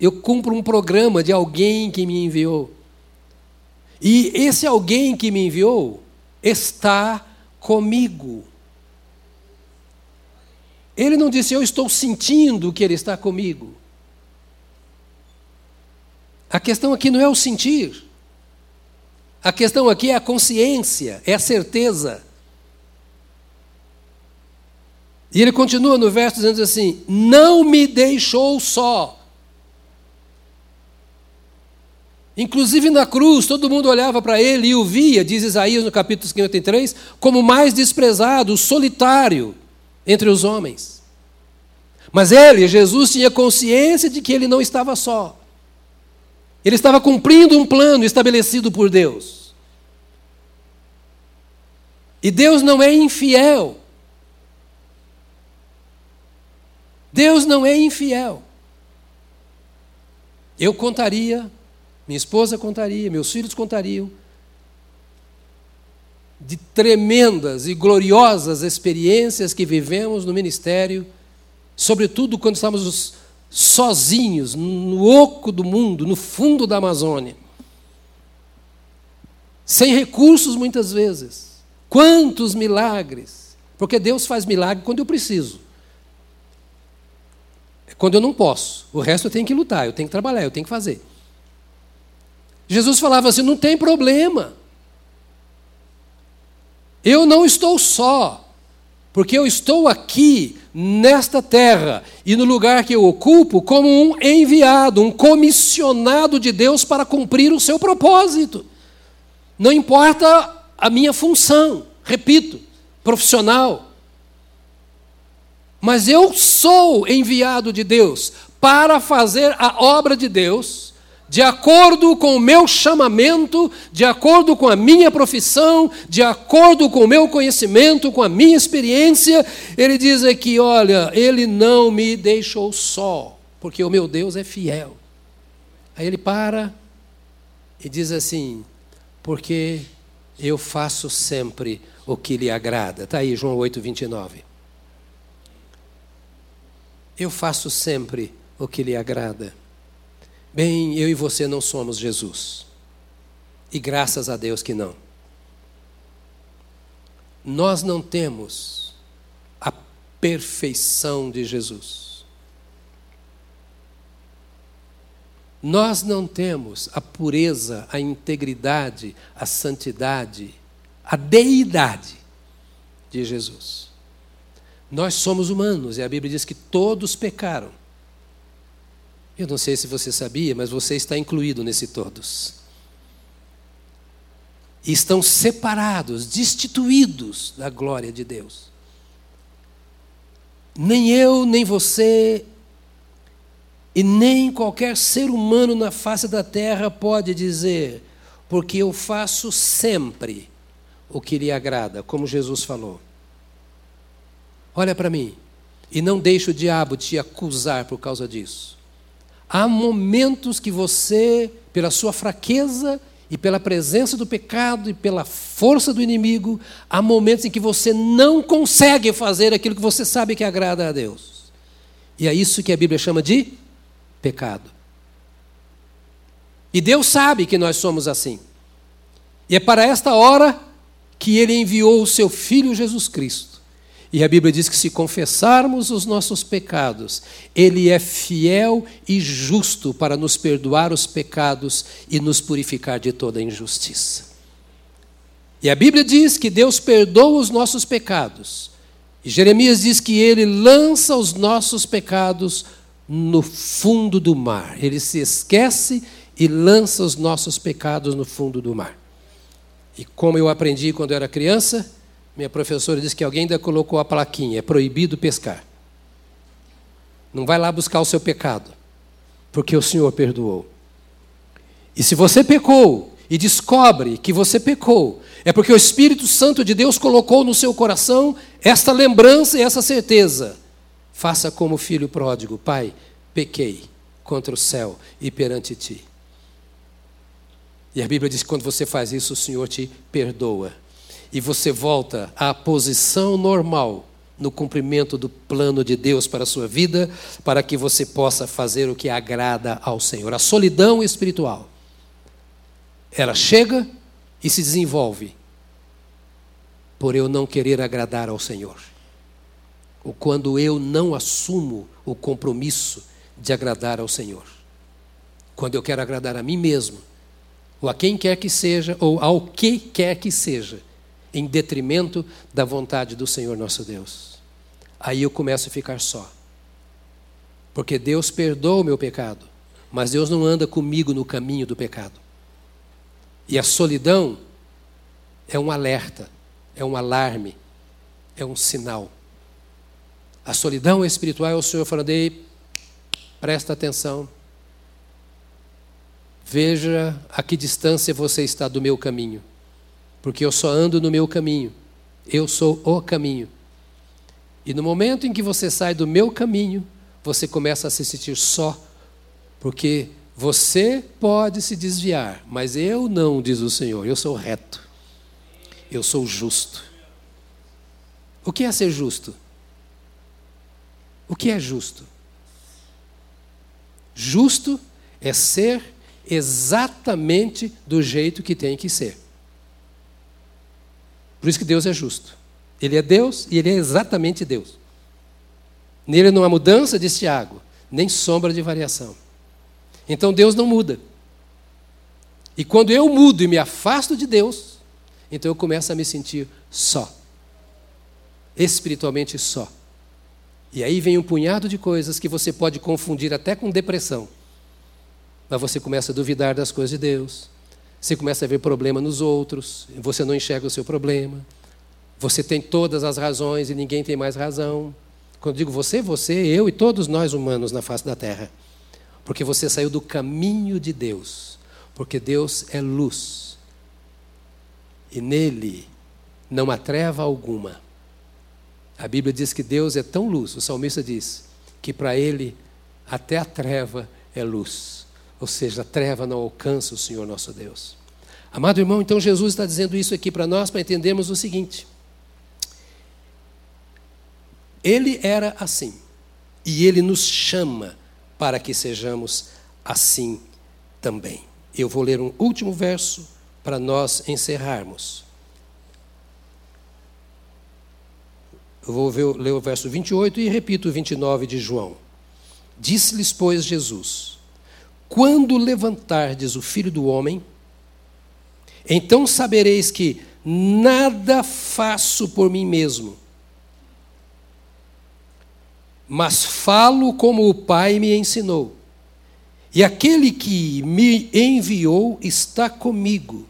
[0.00, 2.72] eu cumpro um programa de alguém que me enviou.
[4.00, 6.02] E esse alguém que me enviou
[6.42, 7.24] está
[7.60, 8.44] comigo.
[10.96, 13.74] Ele não disse, eu estou sentindo que ele está comigo.
[16.50, 18.04] A questão aqui não é o sentir.
[19.42, 22.24] A questão aqui é a consciência, é a certeza.
[25.34, 29.23] E ele continua no verso dizendo assim: Não me deixou só.
[32.36, 36.26] Inclusive na cruz, todo mundo olhava para ele e o via, diz Isaías no capítulo
[36.28, 39.54] 53, como mais desprezado, solitário
[40.06, 41.02] entre os homens.
[42.12, 45.38] Mas ele, Jesus, tinha consciência de que ele não estava só.
[46.64, 49.54] Ele estava cumprindo um plano estabelecido por Deus.
[52.22, 53.76] E Deus não é infiel.
[57.12, 58.42] Deus não é infiel.
[60.58, 61.50] Eu contaria
[62.06, 64.10] minha esposa contaria, meus filhos contariam
[66.40, 71.06] de tremendas e gloriosas experiências que vivemos no ministério,
[71.74, 73.14] sobretudo quando estávamos
[73.48, 77.36] sozinhos, no oco do mundo, no fundo da Amazônia.
[79.64, 81.54] Sem recursos muitas vezes.
[81.88, 83.56] Quantos milagres!
[83.78, 85.60] Porque Deus faz milagre quando eu preciso.
[87.86, 88.86] É quando eu não posso.
[88.92, 91.00] O resto eu tenho que lutar, eu tenho que trabalhar, eu tenho que fazer.
[92.68, 94.54] Jesus falava assim: não tem problema.
[97.04, 98.48] Eu não estou só,
[99.12, 105.02] porque eu estou aqui nesta terra e no lugar que eu ocupo como um enviado,
[105.02, 108.64] um comissionado de Deus para cumprir o seu propósito.
[109.58, 112.58] Não importa a minha função, repito,
[113.04, 113.90] profissional.
[115.80, 120.93] Mas eu sou enviado de Deus para fazer a obra de Deus
[121.28, 127.04] de acordo com o meu chamamento, de acordo com a minha profissão, de acordo com
[127.04, 129.44] o meu conhecimento, com a minha experiência,
[129.76, 134.96] ele diz aqui: olha, ele não me deixou só, porque o meu Deus é fiel.
[135.96, 136.72] Aí ele para
[137.82, 138.64] e diz assim:
[139.22, 139.80] porque
[140.38, 143.04] eu faço sempre o que lhe agrada.
[143.04, 144.44] Está aí, João 8, 29.
[147.18, 149.54] Eu faço sempre o que lhe agrada.
[150.54, 152.64] Bem, eu e você não somos Jesus.
[153.72, 154.94] E graças a Deus que não.
[157.44, 158.94] nós não temos
[159.60, 159.72] a
[160.20, 162.24] perfeição de Jesus.
[165.60, 170.54] Nós não temos a pureza, a integridade, a santidade,
[171.04, 172.16] a deidade
[173.10, 173.88] de Jesus.
[174.90, 177.70] Nós somos humanos e a Bíblia diz que todos pecaram.
[179.36, 182.54] Eu não sei se você sabia, mas você está incluído nesse todos.
[184.86, 188.72] E estão separados, destituídos da glória de Deus.
[190.76, 192.44] Nem eu, nem você,
[193.94, 198.02] e nem qualquer ser humano na face da terra pode dizer,
[198.48, 200.50] porque eu faço sempre
[201.08, 203.00] o que lhe agrada, como Jesus falou.
[204.74, 205.34] Olha para mim,
[205.92, 208.76] e não deixe o diabo te acusar por causa disso.
[209.54, 215.94] Há momentos que você, pela sua fraqueza e pela presença do pecado e pela força
[215.94, 220.42] do inimigo, há momentos em que você não consegue fazer aquilo que você sabe que
[220.42, 221.52] agrada a Deus.
[222.18, 223.52] E é isso que a Bíblia chama de
[224.20, 224.68] pecado.
[226.72, 228.40] E Deus sabe que nós somos assim.
[229.48, 230.58] E é para esta hora
[231.16, 233.53] que Ele enviou o seu Filho Jesus Cristo
[234.16, 237.20] e a Bíblia diz que se confessarmos os nossos pecados,
[237.52, 243.42] Ele é fiel e justo para nos perdoar os pecados e nos purificar de toda
[243.42, 244.26] injustiça.
[245.60, 248.70] E a Bíblia diz que Deus perdoa os nossos pecados.
[249.24, 252.66] E Jeremias diz que Ele lança os nossos pecados
[253.08, 254.76] no fundo do mar.
[254.80, 256.04] Ele se esquece
[256.38, 258.96] e lança os nossos pecados no fundo do mar.
[259.98, 261.90] E como eu aprendi quando era criança,
[262.36, 265.64] minha professora disse que alguém ainda colocou a plaquinha: é proibido pescar.
[267.32, 268.70] Não vai lá buscar o seu pecado,
[269.52, 270.66] porque o Senhor perdoou.
[271.96, 276.74] E se você pecou e descobre que você pecou, é porque o Espírito Santo de
[276.74, 280.56] Deus colocou no seu coração esta lembrança e essa certeza.
[281.12, 282.92] Faça como o filho pródigo: Pai,
[283.32, 283.84] pequei
[284.24, 286.04] contra o céu e perante ti.
[287.94, 290.72] E a Bíblia diz que quando você faz isso, o Senhor te perdoa
[291.34, 294.06] e você volta à posição normal
[294.38, 297.10] no cumprimento do plano de Deus para a sua vida,
[297.42, 300.32] para que você possa fazer o que agrada ao Senhor.
[300.32, 301.68] A solidão espiritual,
[303.10, 303.84] ela chega
[304.42, 305.34] e se desenvolve
[307.00, 308.80] por eu não querer agradar ao Senhor.
[310.04, 313.02] Ou quando eu não assumo o compromisso
[313.36, 314.44] de agradar ao Senhor.
[315.56, 316.98] Quando eu quero agradar a mim mesmo,
[317.80, 320.93] ou a quem quer que seja, ou ao que quer que seja
[321.34, 324.38] em detrimento da vontade do Senhor nosso Deus.
[324.98, 326.30] Aí eu começo a ficar só.
[327.74, 329.44] Porque Deus perdoa o meu pecado,
[329.90, 332.20] mas Deus não anda comigo no caminho do pecado.
[333.48, 334.38] E a solidão
[335.48, 336.30] é um alerta,
[336.76, 337.56] é um alarme,
[338.36, 339.10] é um sinal.
[340.46, 342.46] A solidão espiritual é o Senhor falando, Ei,
[343.40, 344.28] presta atenção,
[346.44, 349.42] veja a que distância você está do meu caminho
[350.24, 351.70] porque eu só ando no meu caminho.
[352.26, 353.46] Eu sou o caminho.
[354.64, 356.82] E no momento em que você sai do meu caminho,
[357.22, 358.82] você começa a se sentir só,
[359.60, 364.06] porque você pode se desviar, mas eu não, diz o Senhor.
[364.06, 364.80] Eu sou reto.
[365.92, 366.82] Eu sou justo.
[368.42, 369.34] O que é ser justo?
[371.28, 372.02] O que é justo?
[374.14, 374.80] Justo
[375.20, 375.82] é ser
[376.26, 379.22] exatamente do jeito que tem que ser.
[381.44, 382.38] Por isso que Deus é justo.
[382.80, 384.78] Ele é Deus e ele é exatamente Deus.
[386.06, 389.14] Nele não há mudança, diz Tiago, nem sombra de variação.
[390.08, 390.98] Então Deus não muda.
[392.56, 394.78] E quando eu mudo e me afasto de Deus,
[395.30, 397.14] então eu começo a me sentir só.
[398.56, 399.70] Espiritualmente só.
[400.72, 404.26] E aí vem um punhado de coisas que você pode confundir até com depressão.
[405.50, 407.50] Mas você começa a duvidar das coisas de Deus.
[408.04, 411.40] Você começa a ver problema nos outros, você não enxerga o seu problema.
[412.18, 414.94] Você tem todas as razões e ninguém tem mais razão.
[415.40, 418.50] Quando digo você, você, eu e todos nós humanos na face da terra.
[419.24, 421.58] Porque você saiu do caminho de Deus.
[421.94, 423.56] Porque Deus é luz.
[425.10, 425.88] E nele
[426.50, 427.80] não há treva alguma.
[428.98, 431.44] A Bíblia diz que Deus é tão luz, o salmista diz,
[431.80, 432.54] que para ele
[433.10, 435.03] até a treva é luz.
[435.44, 437.98] Ou seja, a treva não alcança o Senhor nosso Deus.
[438.50, 441.86] Amado irmão, então Jesus está dizendo isso aqui para nós para entendermos o seguinte:
[444.82, 446.00] Ele era assim,
[446.64, 447.94] e Ele nos chama
[448.38, 449.48] para que sejamos
[449.84, 450.40] assim
[450.98, 451.44] também.
[451.76, 453.28] Eu vou ler um último verso
[453.62, 455.24] para nós encerrarmos.
[458.88, 461.98] Eu vou ver, ler o verso 28 e repito o 29 de João.
[462.80, 464.33] Disse-lhes, pois, Jesus:
[465.14, 467.40] Quando levantardes o filho do homem,
[468.90, 473.16] então sabereis que nada faço por mim mesmo,
[476.08, 478.74] mas falo como o Pai me ensinou.
[479.72, 483.46] E aquele que me enviou está comigo,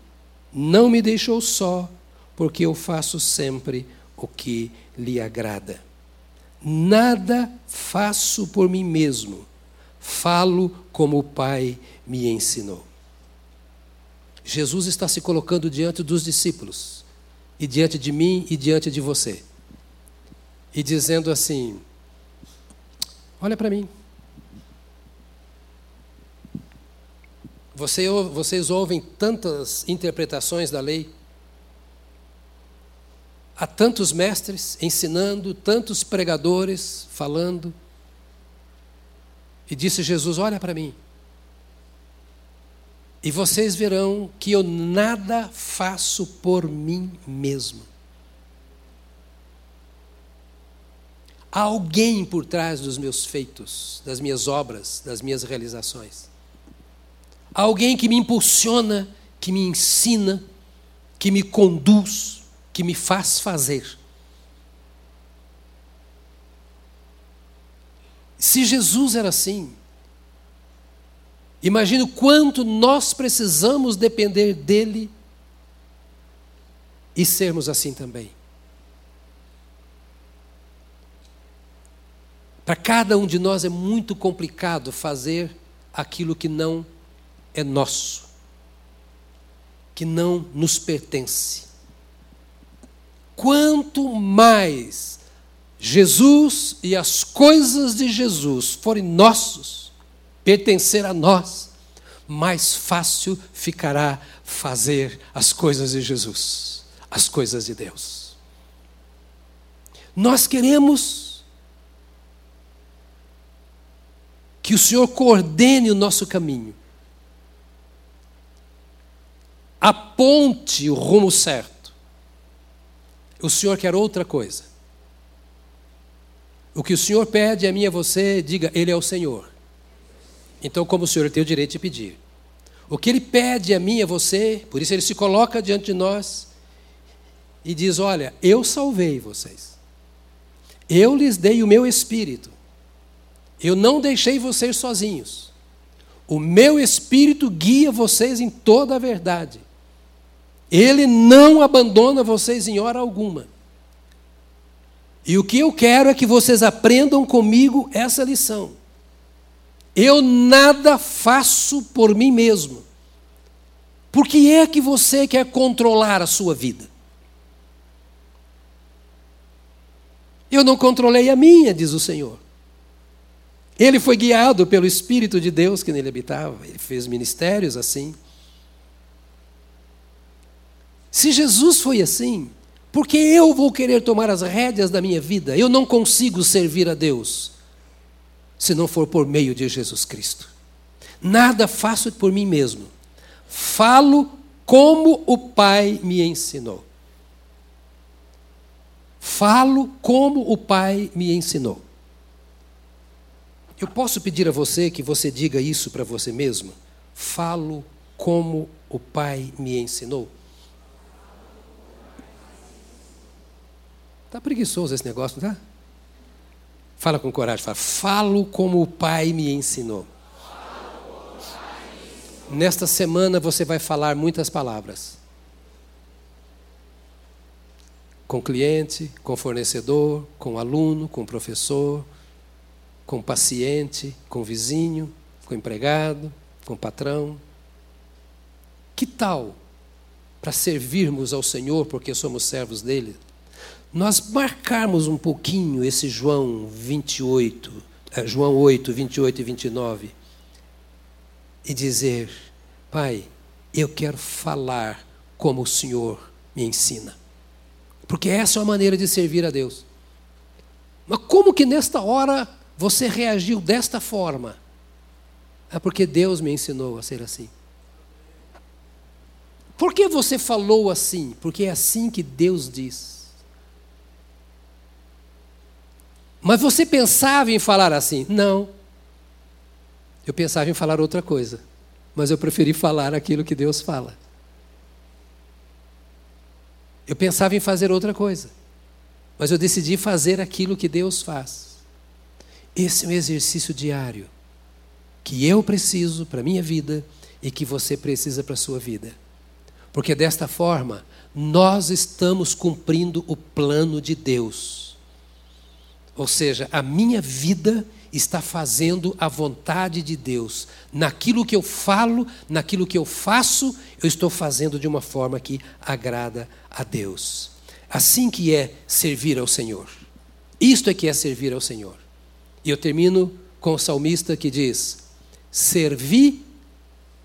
[0.53, 1.89] não me deixou só,
[2.37, 3.87] porque eu faço sempre
[4.19, 5.83] o que lhe agrada.
[6.63, 9.47] Nada faço por mim mesmo,
[10.05, 12.85] falo como o Pai me ensinou.
[14.45, 17.03] Jesus está se colocando diante dos discípulos,
[17.59, 19.43] e diante de mim e diante de você,
[20.75, 21.81] e dizendo assim:
[23.41, 23.89] Olha para mim.
[27.75, 31.11] Você, vocês ouvem tantas interpretações da lei,
[33.57, 37.73] há tantos mestres ensinando, tantos pregadores falando,
[39.71, 40.95] e disse Jesus: Olha para mim
[43.25, 47.81] e vocês verão que eu nada faço por mim mesmo.
[51.51, 56.29] Há alguém por trás dos meus feitos, das minhas obras, das minhas realizações.
[57.55, 59.09] Há alguém que me impulsiona,
[59.41, 60.45] que me ensina,
[61.19, 62.43] que me conduz,
[62.75, 63.99] que me faz fazer.
[68.45, 69.75] Se Jesus era assim,
[71.63, 75.11] Imagine o quanto nós precisamos depender dele
[77.17, 78.31] e sermos assim também.
[82.67, 85.57] Para cada um de nós é muito complicado fazer
[85.91, 86.85] aquilo que não
[87.55, 88.29] é nosso,
[89.95, 91.63] que não nos pertence.
[93.35, 95.19] Quanto mais
[95.87, 99.93] Jesus e as coisas de Jesus forem nossos,
[100.43, 101.73] pertencer a nós,
[102.27, 108.35] mais fácil ficará fazer as coisas de Jesus, as coisas de Deus.
[110.17, 111.45] Nós queremos
[114.63, 116.75] que o Senhor coordene o nosso caminho,
[119.79, 121.93] aponte o rumo certo.
[123.43, 124.74] O Senhor quer outra coisa.
[126.75, 129.49] O que o Senhor pede a mim e a você, diga, Ele é o Senhor.
[130.63, 132.19] Então, como o Senhor tem o direito de pedir.
[132.89, 135.87] O que ele pede a mim e a você, por isso ele se coloca diante
[135.87, 136.49] de nós
[137.65, 139.75] e diz: Olha, eu salvei vocês.
[140.89, 142.51] Eu lhes dei o meu espírito.
[143.63, 145.51] Eu não deixei vocês sozinhos.
[146.29, 149.61] O meu espírito guia vocês em toda a verdade.
[150.71, 153.47] Ele não abandona vocês em hora alguma.
[155.27, 158.73] E o que eu quero é que vocês aprendam comigo essa lição.
[159.97, 162.83] Eu nada faço por mim mesmo.
[164.13, 166.89] Por que é que você quer controlar a sua vida?
[170.51, 172.39] Eu não controlei a minha, diz o Senhor.
[173.79, 176.65] Ele foi guiado pelo Espírito de Deus que nele habitava.
[176.67, 178.15] Ele fez ministérios assim.
[181.11, 182.51] Se Jesus foi assim,
[182.95, 185.57] por que eu vou querer tomar as rédeas da minha vida?
[185.59, 187.51] Eu não consigo servir a Deus
[188.57, 190.49] se não for por meio de Jesus Cristo.
[191.21, 192.87] Nada faço por mim mesmo.
[193.49, 194.31] Falo
[194.65, 196.85] como o Pai me ensinou.
[199.19, 201.83] Falo como o Pai me ensinou.
[203.81, 206.73] Eu posso pedir a você que você diga isso para você mesmo?
[207.13, 207.85] Falo
[208.17, 210.29] como o Pai me ensinou.
[214.35, 215.63] Está preguiçoso esse negócio, não está?
[216.99, 220.05] Fala com coragem, fala, falo como o Pai me ensinou.
[222.51, 225.19] Nesta semana você vai falar muitas palavras.
[228.27, 232.05] Com cliente, com fornecedor, com aluno, com professor,
[233.07, 235.15] com paciente, com vizinho,
[235.47, 236.33] com empregado,
[236.67, 237.41] com patrão.
[238.97, 239.55] Que tal
[240.43, 243.17] para servirmos ao Senhor porque somos servos dele?
[243.95, 247.73] Nós marcarmos um pouquinho esse João 28,
[248.11, 250.11] é, João 8, 28 e 29,
[251.65, 252.29] e dizer:
[252.91, 253.25] Pai,
[253.73, 255.07] eu quero falar
[255.39, 257.17] como o Senhor me ensina.
[258.09, 259.87] Porque essa é a maneira de servir a Deus.
[261.07, 264.57] Mas como que nesta hora você reagiu desta forma?
[265.71, 267.49] É porque Deus me ensinou a ser assim.
[269.79, 271.35] Por que você falou assim?
[271.41, 273.14] Porque é assim que Deus diz.
[276.45, 278.27] Mas você pensava em falar assim?
[278.29, 278.69] Não.
[280.27, 281.59] Eu pensava em falar outra coisa,
[282.15, 284.15] mas eu preferi falar aquilo que Deus fala.
[287.07, 288.51] Eu pensava em fazer outra coisa,
[289.39, 291.79] mas eu decidi fazer aquilo que Deus faz.
[292.77, 294.27] Esse é um exercício diário
[295.23, 297.03] que eu preciso para a minha vida
[297.43, 299.13] e que você precisa para a sua vida.
[299.95, 304.84] Porque desta forma, nós estamos cumprindo o plano de Deus.
[306.17, 310.69] Ou seja, a minha vida está fazendo a vontade de Deus.
[310.93, 315.61] Naquilo que eu falo, naquilo que eu faço, eu estou fazendo de uma forma que
[315.81, 317.51] agrada a Deus.
[317.91, 319.89] Assim que é servir ao Senhor.
[320.61, 321.97] Isto é que é servir ao Senhor.
[322.65, 324.99] E eu termino com o salmista que diz:
[325.51, 326.45] Servi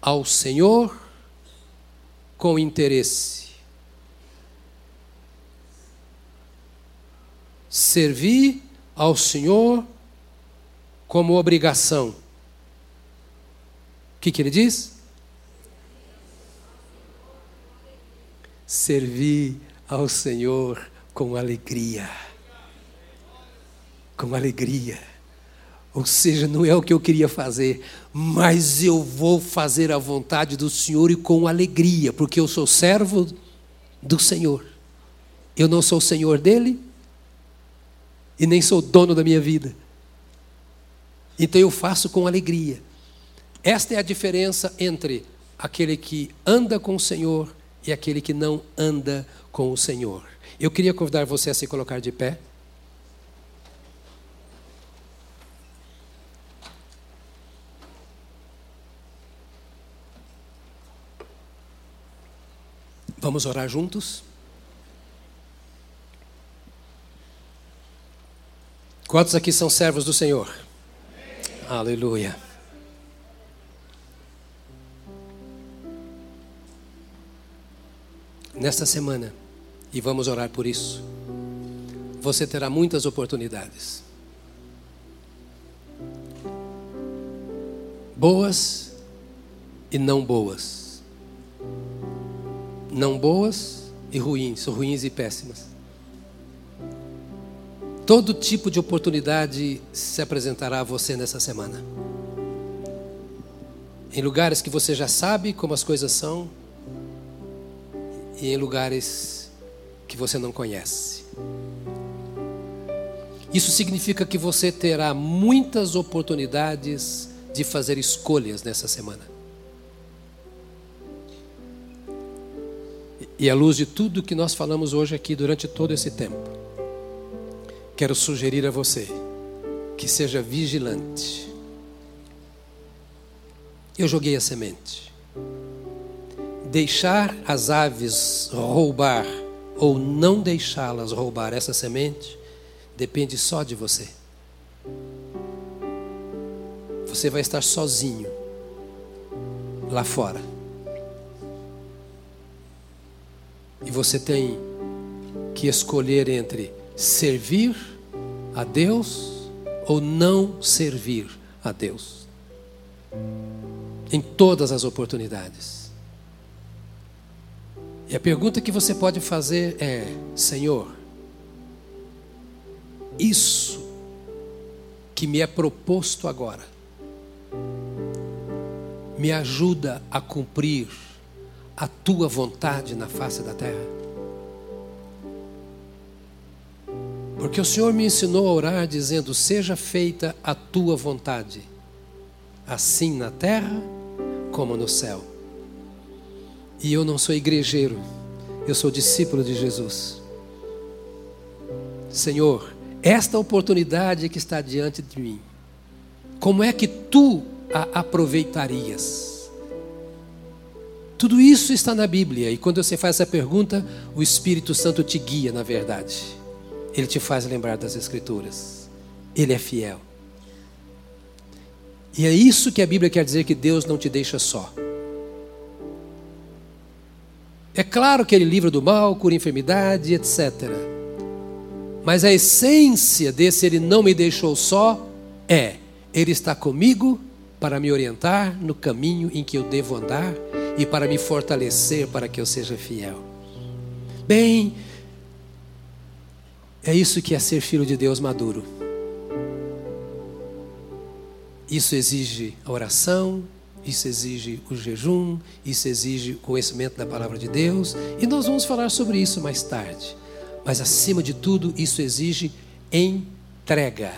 [0.01, 0.99] ao Senhor
[2.37, 3.49] com interesse.
[7.69, 8.63] Servi
[8.99, 9.85] ao Senhor
[11.07, 12.09] como obrigação.
[12.09, 12.15] O
[14.19, 14.91] que, que ele diz?
[18.67, 19.55] Servir
[19.87, 22.09] ao Senhor com alegria.
[24.17, 24.99] Com alegria.
[25.93, 27.81] Ou seja, não é o que eu queria fazer,
[28.11, 33.25] mas eu vou fazer a vontade do Senhor e com alegria, porque eu sou servo
[34.01, 34.65] do Senhor.
[35.55, 36.88] Eu não sou senhor dele
[38.39, 39.75] e nem sou dono da minha vida.
[41.37, 42.81] Então eu faço com alegria.
[43.63, 45.25] Esta é a diferença entre
[45.57, 47.53] aquele que anda com o Senhor
[47.85, 50.23] e aquele que não anda com o Senhor.
[50.59, 52.39] Eu queria convidar você a se colocar de pé.
[63.17, 64.28] Vamos orar juntos?
[69.09, 70.47] Quantos aqui são servos do Senhor?
[71.67, 72.37] Aleluia.
[78.53, 79.33] Nesta semana,
[79.91, 81.03] e vamos orar por isso,
[82.21, 84.03] você terá muitas oportunidades.
[88.15, 88.91] Boas
[89.91, 91.01] e não boas.
[92.91, 95.65] Não boas e ruins, ruins e péssimas.
[98.09, 101.85] Todo tipo de oportunidade se apresentará a você nessa semana.
[104.11, 106.49] Em lugares que você já sabe como as coisas são,
[108.41, 109.51] e em lugares
[110.07, 111.23] que você não conhece.
[113.53, 119.21] Isso significa que você terá muitas oportunidades de fazer escolhas nessa semana.
[123.37, 126.58] E à luz de tudo que nós falamos hoje aqui durante todo esse tempo,
[127.99, 129.09] quero sugerir a você
[129.97, 131.53] que seja vigilante.
[133.97, 135.13] Eu joguei a semente.
[136.71, 139.25] Deixar as aves roubar
[139.75, 142.39] ou não deixá-las roubar essa semente
[142.95, 144.07] depende só de você.
[147.05, 148.31] Você vai estar sozinho
[149.91, 150.39] lá fora.
[153.85, 154.57] E você tem
[155.53, 157.77] que escolher entre servir
[158.53, 159.49] a Deus
[159.87, 161.29] ou não servir
[161.63, 162.27] a Deus.
[164.11, 165.91] Em todas as oportunidades.
[168.09, 170.91] E a pergunta que você pode fazer é: Senhor,
[173.17, 173.79] isso
[175.15, 176.65] que me é proposto agora,
[179.17, 180.89] me ajuda a cumprir
[181.77, 184.08] a tua vontade na face da terra?
[187.39, 191.61] Porque o Senhor me ensinou a orar dizendo: Seja feita a tua vontade,
[192.67, 193.81] assim na terra
[194.51, 195.23] como no céu.
[196.83, 197.97] E eu não sou igrejeiro,
[198.67, 200.21] eu sou discípulo de Jesus.
[202.09, 205.39] Senhor, esta oportunidade que está diante de mim,
[206.39, 209.49] como é que tu a aproveitarias?
[211.17, 213.85] Tudo isso está na Bíblia, e quando você faz essa pergunta,
[214.15, 216.38] o Espírito Santo te guia, na verdade.
[216.93, 218.89] Ele te faz lembrar das Escrituras.
[219.35, 219.99] Ele é fiel.
[222.17, 224.73] E é isso que a Bíblia quer dizer que Deus não te deixa só.
[227.73, 230.69] É claro que ele livra do mal, cura enfermidade, etc.
[232.03, 235.07] Mas a essência desse ele não me deixou só
[235.47, 235.75] é:
[236.13, 237.19] ele está comigo
[237.59, 240.33] para me orientar no caminho em que eu devo andar
[240.77, 243.19] e para me fortalecer para que eu seja fiel.
[244.27, 244.73] Bem,
[246.83, 248.63] é isso que é ser filho de Deus maduro.
[251.69, 253.43] Isso exige a oração,
[253.85, 258.65] isso exige o jejum, isso exige o conhecimento da palavra de Deus, e nós vamos
[258.65, 260.15] falar sobre isso mais tarde.
[260.65, 262.51] Mas acima de tudo, isso exige
[262.91, 264.13] entrega.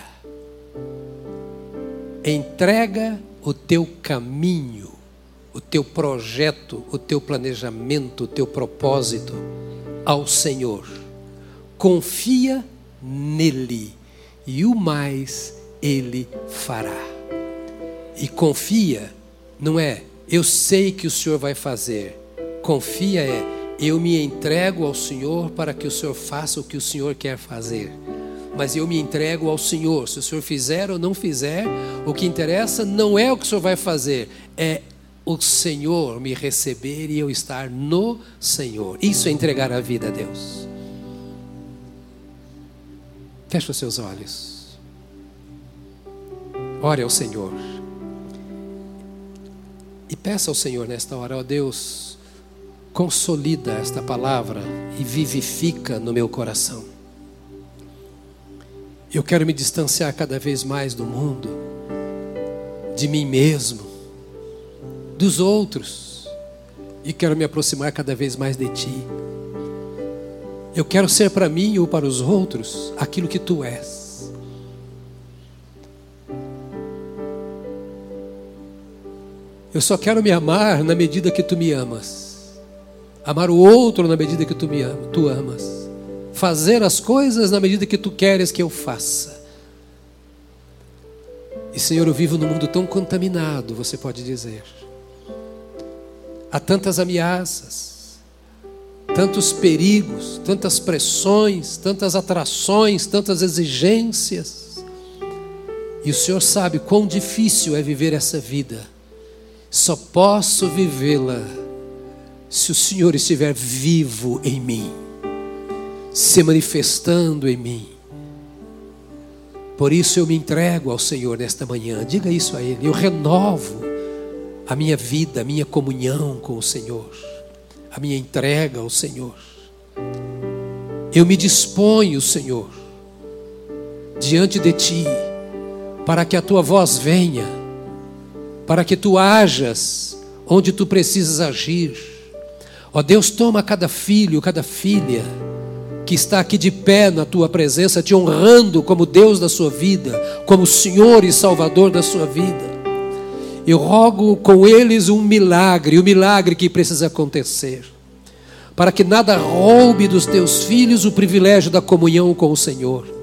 [2.23, 4.91] Entrega o teu caminho,
[5.53, 9.33] o teu projeto, o teu planejamento, o teu propósito
[10.05, 11.00] ao Senhor.
[11.81, 12.63] Confia
[13.01, 13.91] nele
[14.45, 17.03] e o mais ele fará.
[18.15, 19.11] E confia
[19.59, 22.15] não é eu sei que o Senhor vai fazer.
[22.61, 23.43] Confia é
[23.79, 27.35] eu me entrego ao Senhor para que o Senhor faça o que o Senhor quer
[27.35, 27.91] fazer.
[28.55, 30.07] Mas eu me entrego ao Senhor.
[30.07, 31.65] Se o Senhor fizer ou não fizer,
[32.05, 34.81] o que interessa não é o que o Senhor vai fazer, é
[35.25, 38.99] o Senhor me receber e eu estar no Senhor.
[39.01, 40.69] Isso é entregar a vida a Deus.
[43.51, 44.79] Feche os seus olhos.
[46.81, 47.51] Ore ao Senhor.
[50.09, 52.17] E peça ao Senhor nesta hora, ó Deus,
[52.93, 54.61] consolida esta palavra
[54.97, 56.85] e vivifica no meu coração.
[59.13, 61.49] Eu quero me distanciar cada vez mais do mundo,
[62.95, 63.81] de mim mesmo,
[65.17, 66.25] dos outros,
[67.03, 69.03] e quero me aproximar cada vez mais de Ti.
[70.75, 74.01] Eu quero ser para mim ou para os outros aquilo que Tu és.
[79.73, 82.59] Eu só quero me amar na medida que tu me amas.
[83.23, 85.89] Amar o outro na medida que tu me tu amas.
[86.33, 89.41] Fazer as coisas na medida que tu queres que eu faça.
[91.73, 94.63] E Senhor, eu vivo num mundo tão contaminado, você pode dizer.
[96.51, 98.00] Há tantas ameaças,
[99.15, 104.83] tantos perigos, tantas pressões, tantas atrações, tantas exigências.
[106.03, 108.91] E o Senhor sabe quão difícil é viver essa vida
[109.71, 111.41] só posso vivê-la
[112.49, 114.91] se o Senhor estiver vivo em mim,
[116.11, 117.87] se manifestando em mim.
[119.77, 122.05] Por isso eu me entrego ao Senhor nesta manhã.
[122.05, 122.85] Diga isso a Ele.
[122.85, 123.79] Eu renovo
[124.67, 127.09] a minha vida, a minha comunhão com o Senhor,
[127.91, 129.35] a minha entrega ao Senhor.
[131.13, 132.69] Eu me disponho, Senhor,
[134.19, 135.03] diante de Ti,
[136.05, 137.61] para que a Tua voz venha
[138.71, 140.17] para que tu hajas
[140.47, 141.91] onde tu precisas agir.
[142.93, 145.23] Ó Deus, toma cada filho, cada filha
[146.05, 150.17] que está aqui de pé na tua presença, te honrando como Deus da sua vida,
[150.45, 152.70] como Senhor e Salvador da sua vida.
[153.65, 157.85] Eu rogo com eles um milagre, o um milagre que precisa acontecer,
[158.75, 163.21] para que nada roube dos teus filhos o privilégio da comunhão com o Senhor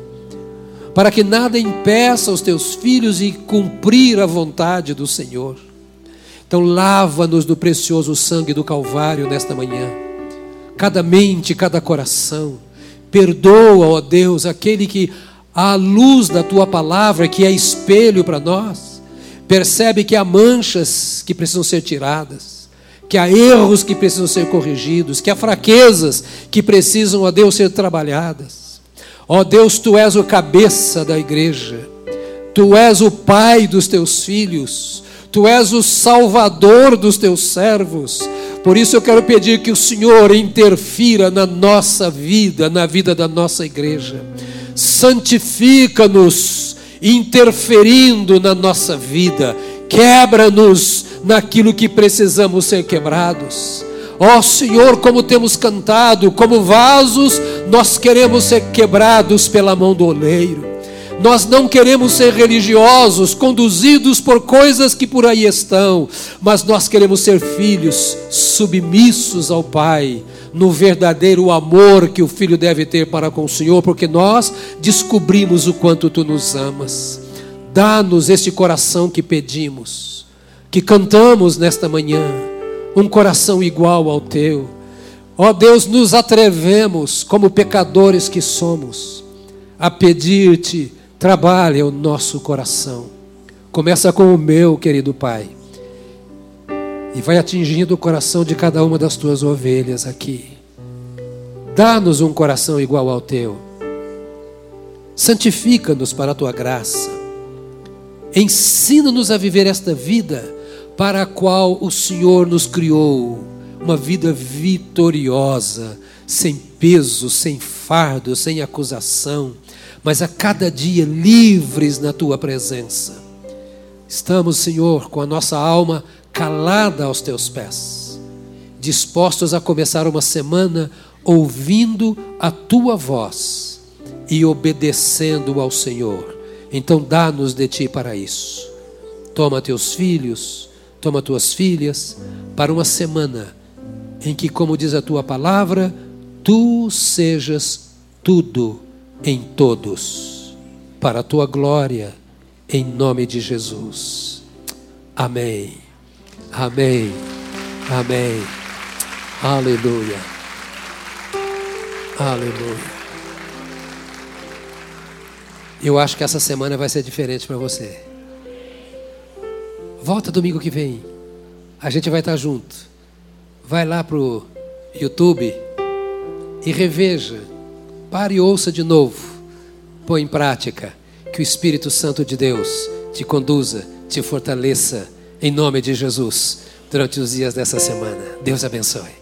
[0.99, 5.55] para que nada impeça os teus filhos de cumprir a vontade do Senhor.
[6.45, 9.89] Então, lava-nos do precioso sangue do Calvário nesta manhã,
[10.77, 12.59] cada mente, cada coração.
[13.13, 15.13] Perdoa, ó Deus, aquele que,
[15.55, 18.88] à luz da tua palavra, que é espelho para nós,
[19.49, 22.69] percebe que há manchas que precisam ser tiradas,
[23.09, 27.71] que há erros que precisam ser corrigidos, que há fraquezas que precisam, ó Deus, ser
[27.71, 28.81] trabalhadas.
[29.27, 31.89] Ó Deus, tu és o cabeça da igreja,
[32.55, 38.21] tu és o pai dos teus filhos, tu és o salvador dos teus servos.
[38.65, 43.29] Por isso eu quero pedir que o Senhor interfira na nossa vida, na vida da
[43.29, 44.23] nossa igreja.
[44.75, 46.68] Santifica-nos,
[47.03, 49.57] interferindo na nossa vida.
[49.89, 53.85] Quebra-nos naquilo que precisamos ser quebrados.
[54.19, 57.41] Ó oh, Senhor, como temos cantado, como vasos,
[57.71, 60.67] nós queremos ser quebrados pela mão do oleiro.
[61.21, 66.09] Nós não queremos ser religiosos, conduzidos por coisas que por aí estão,
[66.41, 70.23] mas nós queremos ser filhos submissos ao Pai,
[70.53, 75.67] no verdadeiro amor que o filho deve ter para com o Senhor, porque nós descobrimos
[75.67, 77.21] o quanto tu nos amas.
[77.73, 80.27] Dá-nos este coração que pedimos,
[80.71, 82.23] que cantamos nesta manhã
[82.97, 84.69] um coração igual ao teu.
[85.37, 89.23] Ó Deus, nos atrevemos, como pecadores que somos,
[89.79, 93.07] a pedir-te, trabalhe o nosso coração.
[93.71, 95.49] Começa com o meu, querido Pai,
[97.19, 100.51] e vai atingindo o coração de cada uma das tuas ovelhas aqui.
[101.75, 103.59] Dá-nos um coração igual ao teu.
[105.17, 107.11] Santifica-nos para a tua graça.
[108.33, 110.55] Ensina-nos a viver esta vida
[110.97, 113.41] para a qual o Senhor nos criou,
[113.81, 119.55] uma vida vitoriosa, sem peso, sem fardo, sem acusação,
[120.05, 123.27] mas a cada dia livres na tua presença.
[124.09, 126.03] Estamos, Senhor, com a nossa alma
[126.33, 128.21] calada aos teus pés,
[128.81, 130.91] dispostos a começar uma semana
[131.25, 133.81] ouvindo a tua voz
[134.31, 136.37] e obedecendo ao Senhor.
[136.73, 138.69] Então, dá-nos de ti para isso.
[139.35, 140.69] Toma teus filhos,
[141.01, 142.19] toma tuas filhas,
[142.55, 143.55] para uma semana
[144.25, 145.95] em que, como diz a tua palavra,
[146.43, 147.91] tu sejas
[148.23, 148.81] tudo
[149.23, 150.57] em todos,
[151.01, 152.15] para a tua glória,
[152.69, 154.43] em nome de Jesus.
[155.17, 155.88] Amém.
[156.53, 157.13] Amém.
[157.91, 158.43] Amém.
[159.43, 160.19] Aleluia.
[162.19, 162.99] Aleluia.
[165.83, 168.01] Eu acho que essa semana vai ser diferente para você.
[170.03, 171.05] Volta domingo que vem.
[171.81, 172.75] A gente vai estar junto.
[173.65, 174.45] Vai lá pro
[174.99, 175.55] YouTube
[176.65, 177.41] e reveja.
[178.11, 179.17] Pare e ouça de novo.
[180.07, 180.93] Põe em prática.
[181.33, 185.09] Que o Espírito Santo de Deus te conduza, te fortaleça,
[185.41, 186.61] em nome de Jesus,
[186.91, 188.21] durante os dias dessa semana.
[188.43, 189.18] Deus abençoe.